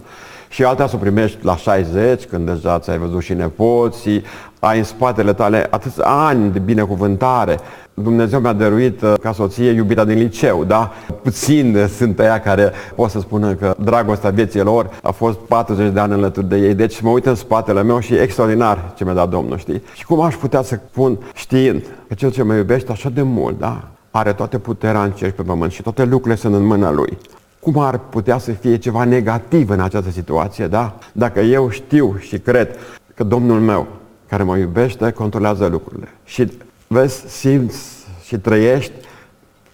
Și 0.55 0.65
alta 0.65 0.87
să 0.87 0.97
o 0.97 0.99
primești 0.99 1.45
la 1.45 1.57
60, 1.57 2.25
când 2.25 2.47
deja 2.47 2.79
ți-ai 2.79 2.99
văzut 2.99 3.23
și 3.23 3.33
nepoții, 3.33 4.23
ai 4.61 4.79
în 4.79 4.85
spatele 4.85 5.33
tale 5.33 5.67
atâția 5.71 6.05
ani 6.05 6.53
de 6.53 6.59
binecuvântare. 6.59 7.59
Dumnezeu 7.95 8.41
mi-a 8.41 8.53
dăruit 8.53 9.03
uh, 9.03 9.13
ca 9.21 9.33
soție 9.33 9.71
iubita 9.71 10.05
din 10.05 10.19
liceu, 10.19 10.65
da? 10.65 10.93
Puțin 11.23 11.87
sunt 11.97 12.19
aia 12.19 12.41
care 12.41 12.73
pot 12.95 13.11
să 13.11 13.21
spună 13.21 13.55
că 13.55 13.75
dragostea 13.79 14.31
vieții 14.31 14.61
lor 14.61 14.91
a 15.03 15.11
fost 15.11 15.39
40 15.39 15.93
de 15.93 16.01
ani 16.01 16.13
înlături 16.13 16.49
de 16.49 16.57
ei. 16.57 16.75
Deci 16.75 17.01
mă 17.01 17.11
uit 17.11 17.27
în 17.27 17.35
spatele 17.35 17.83
meu 17.83 17.99
și 17.99 18.15
e 18.15 18.23
extraordinar 18.23 18.93
ce 18.97 19.05
mi-a 19.05 19.15
dat 19.15 19.29
Domnul, 19.29 19.59
știi? 19.59 19.83
Și 19.95 20.05
cum 20.05 20.21
aș 20.21 20.35
putea 20.35 20.63
să 20.63 20.79
spun 20.91 21.19
știind 21.35 21.83
că 22.09 22.15
cel 22.15 22.31
ce 22.31 22.43
mă 22.43 22.55
iubește 22.55 22.93
așa 22.93 23.09
de 23.09 23.23
mult, 23.23 23.59
da? 23.59 23.89
Are 24.11 24.33
toate 24.33 24.59
puterea 24.59 25.03
în 25.03 25.11
cer 25.11 25.29
și 25.29 25.35
pe 25.35 25.43
pământ 25.43 25.73
și 25.73 25.83
toate 25.83 26.05
lucrurile 26.05 26.41
sunt 26.41 26.55
în 26.55 26.65
mâna 26.65 26.91
Lui. 26.93 27.19
Cum 27.65 27.79
ar 27.79 27.99
putea 27.99 28.39
să 28.39 28.51
fie 28.51 28.77
ceva 28.77 29.05
negativ 29.05 29.71
în 29.71 29.81
această 29.81 30.11
situație, 30.11 30.67
da? 30.67 30.99
Dacă 31.13 31.41
eu 31.41 31.69
știu 31.69 32.17
și 32.19 32.39
cred 32.39 32.77
că 33.15 33.25
Domnul 33.25 33.61
meu, 33.61 33.87
care 34.29 34.43
mă 34.43 34.57
iubește, 34.57 35.11
controlează 35.11 35.67
lucrurile. 35.67 36.09
Și 36.25 36.53
vezi, 36.87 37.25
simți 37.27 38.07
și 38.25 38.39
trăiești 38.39 38.93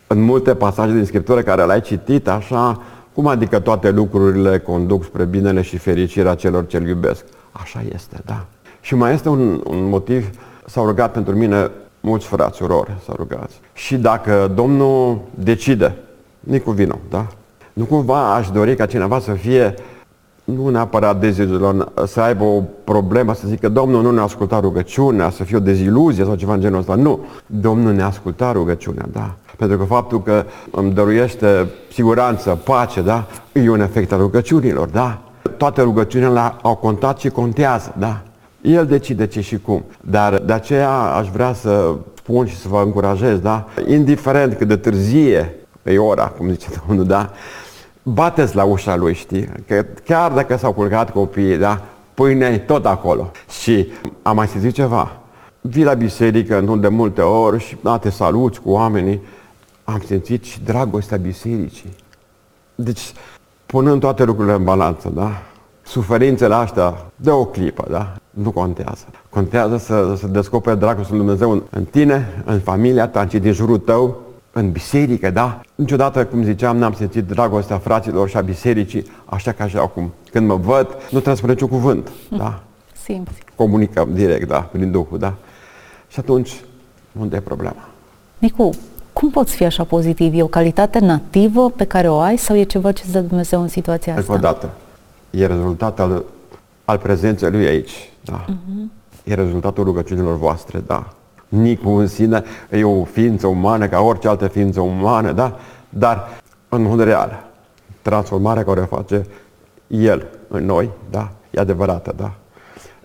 în 0.06 0.23
multe 0.23 0.54
pasaje 0.54 0.92
din 0.92 1.04
Scriptură 1.04 1.42
care 1.42 1.64
le-ai 1.64 1.80
citit 1.80 2.28
așa, 2.28 2.82
cum 3.12 3.26
adică 3.26 3.59
toate 3.59 3.90
lucrurile 3.90 4.59
conduc 4.59 5.04
spre 5.04 5.25
binele 5.25 5.62
și 5.62 5.76
fericirea 5.76 6.35
celor 6.35 6.66
ce-L 6.66 6.88
iubesc? 6.88 7.25
Așa 7.52 7.82
este, 7.94 8.20
da. 8.25 8.47
Și 8.80 8.94
mai 8.94 9.12
este 9.14 9.28
un, 9.28 9.61
un 9.66 9.88
motiv, 9.88 10.30
s-au 10.66 10.87
rugat 10.87 11.12
pentru 11.12 11.35
mine 11.35 11.70
mulți 12.00 12.26
frați, 12.26 12.56
surori 12.56 12.92
s-au 13.04 13.14
rugat. 13.18 13.50
Și 13.73 13.97
dacă 13.97 14.52
Domnul 14.54 15.20
decide, 15.35 15.97
nici 16.40 16.64
vino, 16.64 16.99
da? 17.09 17.26
Nu 17.73 17.85
cumva 17.85 18.35
aș 18.35 18.50
dori 18.50 18.77
ca 18.77 18.87
cineva 18.87 19.19
să 19.19 19.33
fie 19.33 19.75
nu 20.45 20.69
neapărat 20.69 21.21
deziluzionat, 21.21 22.07
să 22.07 22.21
aibă 22.21 22.45
o 22.45 22.62
problemă, 22.85 23.35
să 23.35 23.47
zică 23.47 23.69
Domnul 23.69 24.03
nu 24.03 24.11
ne-a 24.11 24.23
ascultat 24.23 24.61
rugăciunea, 24.61 25.31
să 25.31 25.45
fie 25.45 25.57
o 25.57 25.61
deziluzie 25.61 26.25
sau 26.25 26.35
ceva 26.35 26.55
în 26.55 26.61
genul 26.61 26.79
ăsta. 26.79 26.95
Nu. 26.95 27.25
Domnul 27.47 27.93
ne-a 27.93 28.07
ascultat 28.07 28.53
rugăciunea, 28.53 29.05
da. 29.12 29.35
Pentru 29.57 29.79
că 29.79 29.85
faptul 29.85 30.23
că 30.23 30.45
îmi 30.71 30.93
dăruiește 30.93 31.71
siguranță, 31.93 32.59
pace, 32.65 33.00
da, 33.00 33.27
e 33.53 33.71
un 33.71 33.81
efect 33.81 34.12
al 34.12 34.19
rugăciunilor, 34.19 34.89
da. 34.89 35.23
Toate 35.57 35.83
rugăciunile 35.83 36.41
au 36.62 36.77
contat 36.77 37.19
și 37.19 37.29
contează, 37.29 37.95
da? 37.99 38.23
El 38.61 38.87
decide 38.87 39.27
ce 39.27 39.41
și 39.41 39.59
cum. 39.59 39.85
Dar 40.00 40.39
de 40.39 40.53
aceea 40.53 40.91
aș 40.91 41.29
vrea 41.29 41.53
să 41.53 41.95
spun 42.17 42.47
și 42.47 42.57
să 42.57 42.69
vă 42.69 42.83
încurajez, 42.85 43.39
da? 43.39 43.69
Indiferent 43.89 44.55
cât 44.55 44.69
de 44.69 44.77
târzie 44.77 45.55
pe 45.83 45.99
ora, 45.99 46.27
cum 46.27 46.50
zice 46.50 46.69
domnul, 46.87 47.07
da? 47.07 47.31
Bateți 48.12 48.57
la 48.57 48.64
ușa 48.64 48.97
lui, 48.97 49.14
știi? 49.14 49.49
Că 49.67 49.87
chiar 50.05 50.33
dacă 50.33 50.57
s-au 50.57 50.73
culcat 50.73 51.11
copiii, 51.11 51.57
da? 51.57 51.83
Pâinea 52.14 52.49
e 52.49 52.59
tot 52.59 52.87
acolo. 52.87 53.31
Și 53.62 53.88
am 54.23 54.37
mai 54.37 54.50
zis 54.59 54.73
ceva. 54.73 55.12
Vii 55.61 55.85
la 55.85 55.95
biserică 55.95 56.61
nu 56.61 56.76
de 56.76 56.88
multe 56.88 57.21
ori 57.21 57.61
și 57.61 57.76
da, 57.83 57.99
te 57.99 58.11
saluți 58.11 58.61
cu 58.61 58.71
oamenii. 58.71 59.21
Am 59.85 60.02
simțit 60.07 60.45
și 60.45 60.61
dragostea 60.64 61.17
bisericii. 61.17 61.97
Deci, 62.75 63.12
punând 63.67 64.00
toate 64.00 64.25
lucrurile 64.25 64.55
în 64.55 64.64
balanță, 64.64 65.11
da? 65.14 65.43
Suferințele 65.83 66.55
astea 66.55 67.07
de 67.17 67.31
o 67.31 67.45
clipă, 67.45 67.87
da? 67.90 68.14
Nu 68.31 68.50
contează. 68.50 69.05
Contează 69.29 69.76
să, 69.76 70.14
să 70.19 70.26
descoperi 70.26 70.79
dragostea 70.79 71.17
lui 71.17 71.25
Dumnezeu 71.25 71.50
în, 71.50 71.62
în 71.71 71.85
tine, 71.85 72.43
în 72.45 72.59
familia 72.59 73.09
ta, 73.09 73.21
în 73.21 73.40
din 73.40 73.52
jurul 73.52 73.79
tău, 73.79 74.21
în 74.61 74.73
biserică, 74.73 75.31
da? 75.31 75.61
Niciodată, 75.75 76.26
cum 76.26 76.43
ziceam, 76.43 76.76
n-am 76.76 76.93
simțit 76.93 77.25
dragostea 77.25 77.79
fraților 77.79 78.29
și 78.29 78.37
a 78.37 78.40
bisericii, 78.40 79.07
așa 79.25 79.52
ca 79.52 79.69
și 79.69 79.76
acum. 79.76 80.12
Când 80.31 80.47
mă 80.47 80.57
văd, 80.57 80.87
nu 80.87 81.21
trebuie 81.21 81.35
să 81.35 81.35
spun 81.35 81.50
niciun 81.50 81.69
cuvânt, 81.69 82.11
da? 82.29 82.62
Simți. 83.05 83.43
Comunicăm 83.55 84.09
direct, 84.12 84.49
da, 84.49 84.61
prin 84.61 84.90
Duhul, 84.90 85.19
da? 85.19 85.35
Și 86.09 86.19
atunci, 86.19 86.61
unde 87.21 87.37
e 87.37 87.40
problema? 87.40 87.88
Nicu, 88.38 88.71
cum 89.12 89.31
poți 89.31 89.55
fi 89.55 89.64
așa 89.64 89.85
pozitiv? 89.85 90.35
E 90.35 90.43
o 90.43 90.47
calitate 90.47 90.99
nativă 90.99 91.71
pe 91.71 91.85
care 91.85 92.09
o 92.09 92.19
ai 92.19 92.37
sau 92.37 92.57
e 92.57 92.62
ceva 92.62 92.93
ce 92.93 93.02
îți 93.05 93.12
dă 93.12 93.21
Dumnezeu 93.21 93.61
în 93.61 93.69
situația 93.69 94.17
asta? 94.17 94.33
Încă 94.33 94.47
o 94.47 94.50
dată, 94.50 94.71
e 95.31 95.47
rezultat 95.47 96.00
al, 96.00 96.25
al 96.85 96.99
prezenței 96.99 97.50
Lui 97.50 97.67
aici, 97.67 98.11
da? 98.21 98.45
Uh-huh. 98.45 99.00
E 99.25 99.35
rezultatul 99.35 99.85
rugăciunilor 99.85 100.37
voastre, 100.37 100.83
da? 100.87 101.14
Nicu 101.50 101.90
în 101.90 102.07
sine 102.07 102.42
e 102.71 102.85
o 102.85 103.04
ființă 103.04 103.47
umană 103.47 103.87
ca 103.87 104.00
orice 104.00 104.28
altă 104.28 104.47
ființă 104.47 104.80
umană, 104.80 105.33
da? 105.33 105.59
Dar, 105.88 106.28
în 106.69 106.83
mod 106.83 107.02
real, 107.02 107.45
transformarea 108.02 108.64
care 108.64 108.80
o 108.80 108.97
face 108.97 109.26
El 109.87 110.26
în 110.49 110.64
noi, 110.64 110.90
da? 111.11 111.30
E 111.50 111.61
adevărată, 111.61 112.14
da? 112.16 112.33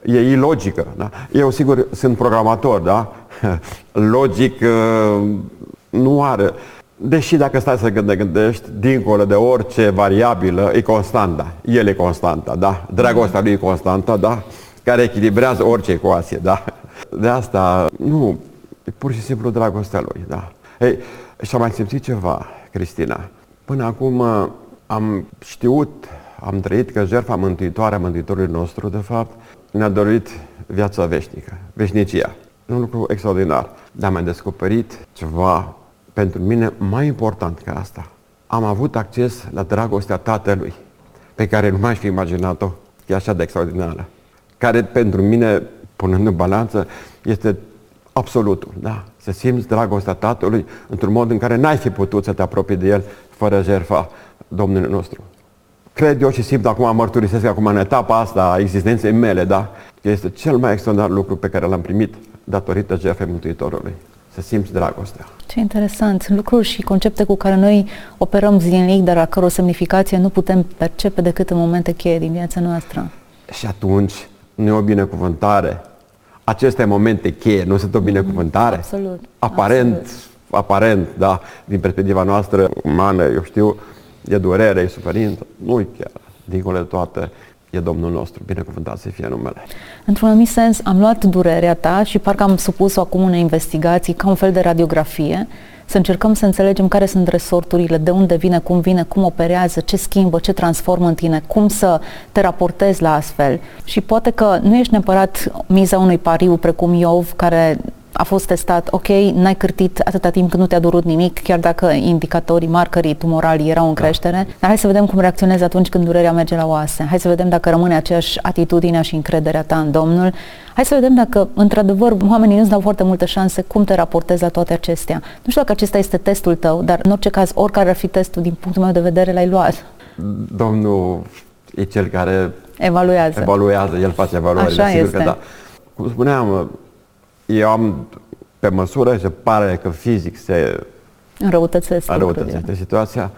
E 0.04 0.32
ilogică, 0.32 0.88
da? 0.98 1.10
Eu, 1.32 1.50
sigur, 1.50 1.88
sunt 1.92 2.18
programator, 2.18 2.80
da? 2.80 3.14
Logic 4.12 4.62
uh, 4.62 5.30
nu 5.90 6.24
are. 6.24 6.52
Deși 6.96 7.36
dacă 7.36 7.60
stai 7.60 7.78
să 7.78 7.90
gânde, 7.90 8.16
gândești, 8.16 8.70
dincolo 8.80 9.26
de 9.26 9.34
orice 9.34 9.90
variabilă, 9.90 10.72
e 10.74 10.82
constanta. 10.82 11.54
El 11.66 11.88
e 11.88 11.94
constanta, 11.94 12.56
da? 12.56 12.86
Dragostea 12.94 13.42
lui 13.42 13.52
e 13.52 13.56
constanta, 13.56 14.18
da? 14.18 14.44
Care 14.84 15.02
echilibrează 15.02 15.64
orice 15.64 15.92
ecuație, 15.92 16.40
da? 16.44 16.64
De 17.20 17.28
asta, 17.28 17.90
nu, 17.98 18.40
e 18.84 18.92
pur 18.92 19.12
și 19.12 19.22
simplu 19.22 19.50
dragostea 19.50 20.00
lui, 20.00 20.26
da? 20.28 20.52
Ei, 20.80 20.98
și 21.42 21.56
am 21.56 21.62
mai 21.62 21.72
simțit 21.72 22.04
ceva, 22.04 22.46
Cristina. 22.72 23.30
Până 23.66 23.84
acum 23.84 24.20
uh, 24.20 24.48
am 24.88 25.26
știut, 25.40 26.06
am 26.40 26.60
trăit 26.60 26.92
că 26.92 27.06
jertfa 27.06 27.36
mântuitoare 27.36 27.96
a 27.96 28.00
Mântuitorului 28.00 28.52
nostru, 28.52 28.90
de 28.90 28.98
fapt, 28.98 29.40
ne-a 29.72 29.90
dorit 29.90 30.30
viața 30.66 31.06
veșnică, 31.06 31.58
veșnicia. 31.74 32.36
Un 32.66 32.80
lucru 32.80 33.06
extraordinar. 33.10 33.70
Dar 33.92 34.16
am 34.16 34.24
descoperit 34.24 35.08
ceva 35.14 35.76
pentru 36.14 36.42
mine 36.42 36.74
mai 36.78 37.08
important 37.08 37.60
ca 37.60 37.74
asta. 37.80 38.10
Am 38.48 38.64
avut 38.64 38.96
acces 38.96 39.48
la 39.52 39.64
dragostea 39.64 40.18
Tatălui, 40.18 40.74
pe 41.36 41.48
care 41.48 41.70
nu 41.70 41.78
mai 41.78 41.96
fi 41.96 42.06
imaginat-o, 42.06 42.72
e 43.06 43.16
așa 43.16 43.34
de 43.34 43.44
extraordinară. 43.44 44.06
Care 44.58 44.84
pentru 44.84 45.22
mine, 45.22 45.64
punând 45.96 46.28
în 46.28 46.36
balanță, 46.36 46.88
este 47.24 47.58
absolutul, 48.14 48.74
da? 48.80 49.04
Să 49.18 49.32
simți 49.32 49.68
dragostea 49.68 50.14
Tatălui 50.14 50.66
într-un 50.90 51.12
mod 51.12 51.32
în 51.32 51.38
care 51.38 51.56
n-ai 51.56 51.78
fi 51.78 51.90
putut 51.90 52.24
să 52.24 52.34
te 52.34 52.42
apropii 52.42 52.76
de 52.76 52.88
El 52.88 53.04
fără 53.30 53.62
jertfa 53.62 54.10
Domnului 54.48 54.90
nostru. 54.92 55.24
Cred 55.94 56.22
eu 56.22 56.30
și 56.30 56.42
simt 56.42 56.66
acum, 56.66 56.96
mărturisesc 56.96 57.46
acum 57.46 57.66
în 57.66 57.78
etapa 57.78 58.20
asta 58.20 58.52
a 58.52 58.60
existenței 58.60 59.12
mele, 59.12 59.44
da? 59.44 59.72
Că 60.02 60.10
este 60.10 60.30
cel 60.30 60.58
mai 60.58 60.72
extraordinar 60.72 61.12
lucru 61.12 61.36
pe 61.36 61.50
care 61.50 61.66
l-am 61.66 61.82
primit 61.82 62.14
datorită 62.44 62.98
jertfei 62.98 63.28
Mântuitorului. 63.30 63.94
Să 64.34 64.42
simți 64.42 64.74
dragostea. 64.74 65.26
Ce 65.48 65.60
interesant. 65.60 66.30
Lucruri 66.30 66.68
și 66.68 66.82
concepte 66.82 67.24
cu 67.24 67.36
care 67.36 67.56
noi 67.56 67.88
operăm 68.18 68.60
zilnic, 68.60 69.04
dar 69.04 69.18
a 69.18 69.26
căror 69.26 69.50
semnificație 69.50 70.18
nu 70.18 70.30
putem 70.30 70.66
percepe 70.78 71.22
decât 71.22 71.50
în 71.50 71.58
momente 71.58 71.92
cheie 71.92 72.20
din 72.20 72.32
viața 72.32 72.60
noastră. 72.60 73.12
Și 73.52 73.66
atunci 73.66 74.28
nu 74.56 74.68
e 74.68 74.72
o 74.72 74.82
binecuvântare. 74.82 75.82
Aceste 76.44 76.86
momente 76.86 77.36
cheie 77.36 77.64
nu 77.64 77.78
sunt 77.78 77.96
o 77.96 78.00
binecuvântare? 78.00 78.76
Absolut. 78.76 79.20
Aparent, 79.40 79.96
absolut. 79.96 80.24
aparent, 80.50 81.08
da, 81.18 81.42
din 81.66 81.80
perspectiva 81.80 82.24
noastră 82.24 82.70
umană, 82.84 83.24
eu 83.24 83.44
știu, 83.44 83.76
e 84.28 84.38
durere, 84.38 84.82
e 84.82 84.88
suferință. 84.88 85.46
Nu 85.56 85.74
chiar. 85.98 86.12
Dincolo 86.46 86.78
de 86.78 86.84
toate, 86.84 87.32
e 87.70 87.80
Domnul 87.80 88.12
nostru, 88.12 88.44
binecuvântat 88.46 88.98
să 88.98 89.10
fie 89.10 89.28
numele. 89.28 89.64
Într-un 90.06 90.28
anumit 90.28 90.48
sens, 90.48 90.80
am 90.84 91.00
luat 91.00 91.24
durerea 91.24 91.74
ta 91.74 92.04
și 92.04 92.20
parcă 92.20 92.44
am 92.44 92.58
supus-o 92.58 93.02
acum 93.02 93.22
unei 93.22 93.40
investigații, 93.40 94.14
ca 94.14 94.28
un 94.28 94.36
fel 94.36 94.52
de 94.52 94.60
radiografie, 94.60 95.48
să 95.86 95.98
încercăm 95.98 96.34
să 96.34 96.46
înțelegem 96.46 96.88
care 96.88 97.06
sunt 97.06 97.28
resorturile, 97.28 97.98
de 97.98 98.12
unde 98.12 98.36
vine, 98.36 98.60
cum 98.60 98.80
vine, 98.80 99.04
cum 99.04 99.24
operează, 99.24 99.80
ce 99.80 99.98
schimbă, 99.98 100.40
ce 100.40 100.54
transformă 100.54 101.08
în 101.08 101.14
tine, 101.14 101.42
cum 101.48 101.68
să 101.68 102.02
te 102.32 102.42
raportezi 102.42 103.02
la 103.02 103.14
astfel. 103.14 103.60
Și 103.84 104.02
poate 104.02 104.32
că 104.32 104.60
nu 104.62 104.76
ești 104.76 104.92
neapărat 104.92 105.52
miza 105.68 105.98
unui 105.98 106.18
pariu 106.18 106.58
precum 106.58 106.94
Iov, 106.94 107.34
care 107.36 107.78
a 108.18 108.24
fost 108.24 108.46
testat, 108.46 108.88
ok, 108.92 109.08
n-ai 109.34 109.56
cârtit 109.56 110.00
atâta 110.00 110.30
timp 110.30 110.50
când 110.50 110.62
nu 110.62 110.68
te-a 110.68 110.80
durut 110.80 111.04
nimic, 111.04 111.42
chiar 111.44 111.60
dacă 111.60 111.90
indicatorii, 111.92 112.68
marcării 112.68 113.16
tumorali 113.16 113.70
erau 113.70 113.88
în 113.88 113.94
da. 113.94 114.02
creștere, 114.02 114.48
dar 114.60 114.70
hai 114.70 114.78
să 114.78 114.88
vedem 114.88 115.06
cum 115.06 115.20
reacționezi 115.20 115.64
atunci 115.64 115.90
când 115.90 116.06
durerea 116.06 116.32
merge 116.32 116.56
la 116.56 116.68
oase. 116.68 117.06
Hai 117.10 117.20
să 117.20 117.28
vedem 117.28 117.50
dacă 117.50 117.70
rămâne 117.70 117.96
aceeași 117.96 118.40
atitudine 118.42 119.02
și 119.02 119.16
încrederea 119.16 119.64
ta 119.64 119.78
în 119.78 119.92
Domnul. 119.92 120.34
Hai 120.74 120.86
să 120.86 120.96
vedem 120.96 121.16
dacă, 121.16 121.50
într-adevăr, 121.54 122.16
oamenii 122.30 122.58
nu-ți 122.58 122.70
dau 122.70 122.80
foarte 122.80 123.04
multe 123.04 123.26
șanse, 123.26 123.62
cum 123.62 123.84
te 123.84 123.96
raportezi 123.96 124.42
la 124.42 124.50
toate 124.50 124.74
acestea. 124.74 125.22
Nu 125.22 125.50
știu 125.50 125.62
dacă 125.62 125.72
acesta 125.72 125.98
este 125.98 126.18
testul 126.18 126.56
tău, 126.56 126.82
dar 126.82 127.00
în 127.04 127.12
orice 127.12 127.30
caz, 127.30 127.52
oricare 127.54 127.90
ar 127.90 127.96
fi 127.96 128.08
testul, 128.08 128.42
din 128.42 128.54
punctul 128.60 128.84
meu 128.84 128.92
de 128.92 129.00
vedere, 129.00 129.34
l-ai 129.34 129.48
luat. 129.48 129.86
Domnul 130.56 131.22
e 131.76 131.84
cel 131.84 132.08
care 132.08 132.52
evaluează. 132.78 133.40
Evaluează, 133.42 133.96
el 133.98 134.12
face 134.12 134.36
evaluările, 134.36 134.82
Așa 134.82 134.92
sigur 134.92 135.06
este. 135.06 135.18
că 135.18 135.24
da. 135.24 135.38
Cum 135.96 136.10
spuneam, 136.10 136.72
eu 137.46 137.70
am, 137.70 138.08
pe 138.60 138.70
măsură 138.70 139.18
ce 139.18 139.30
pare 139.30 139.80
că 139.82 139.90
fizic 139.90 140.38
se 140.38 140.86
Înrăutățesc 141.40 142.12
înrăutățește 142.12 142.54
lucrurile. 142.56 142.78
situația, 142.84 143.32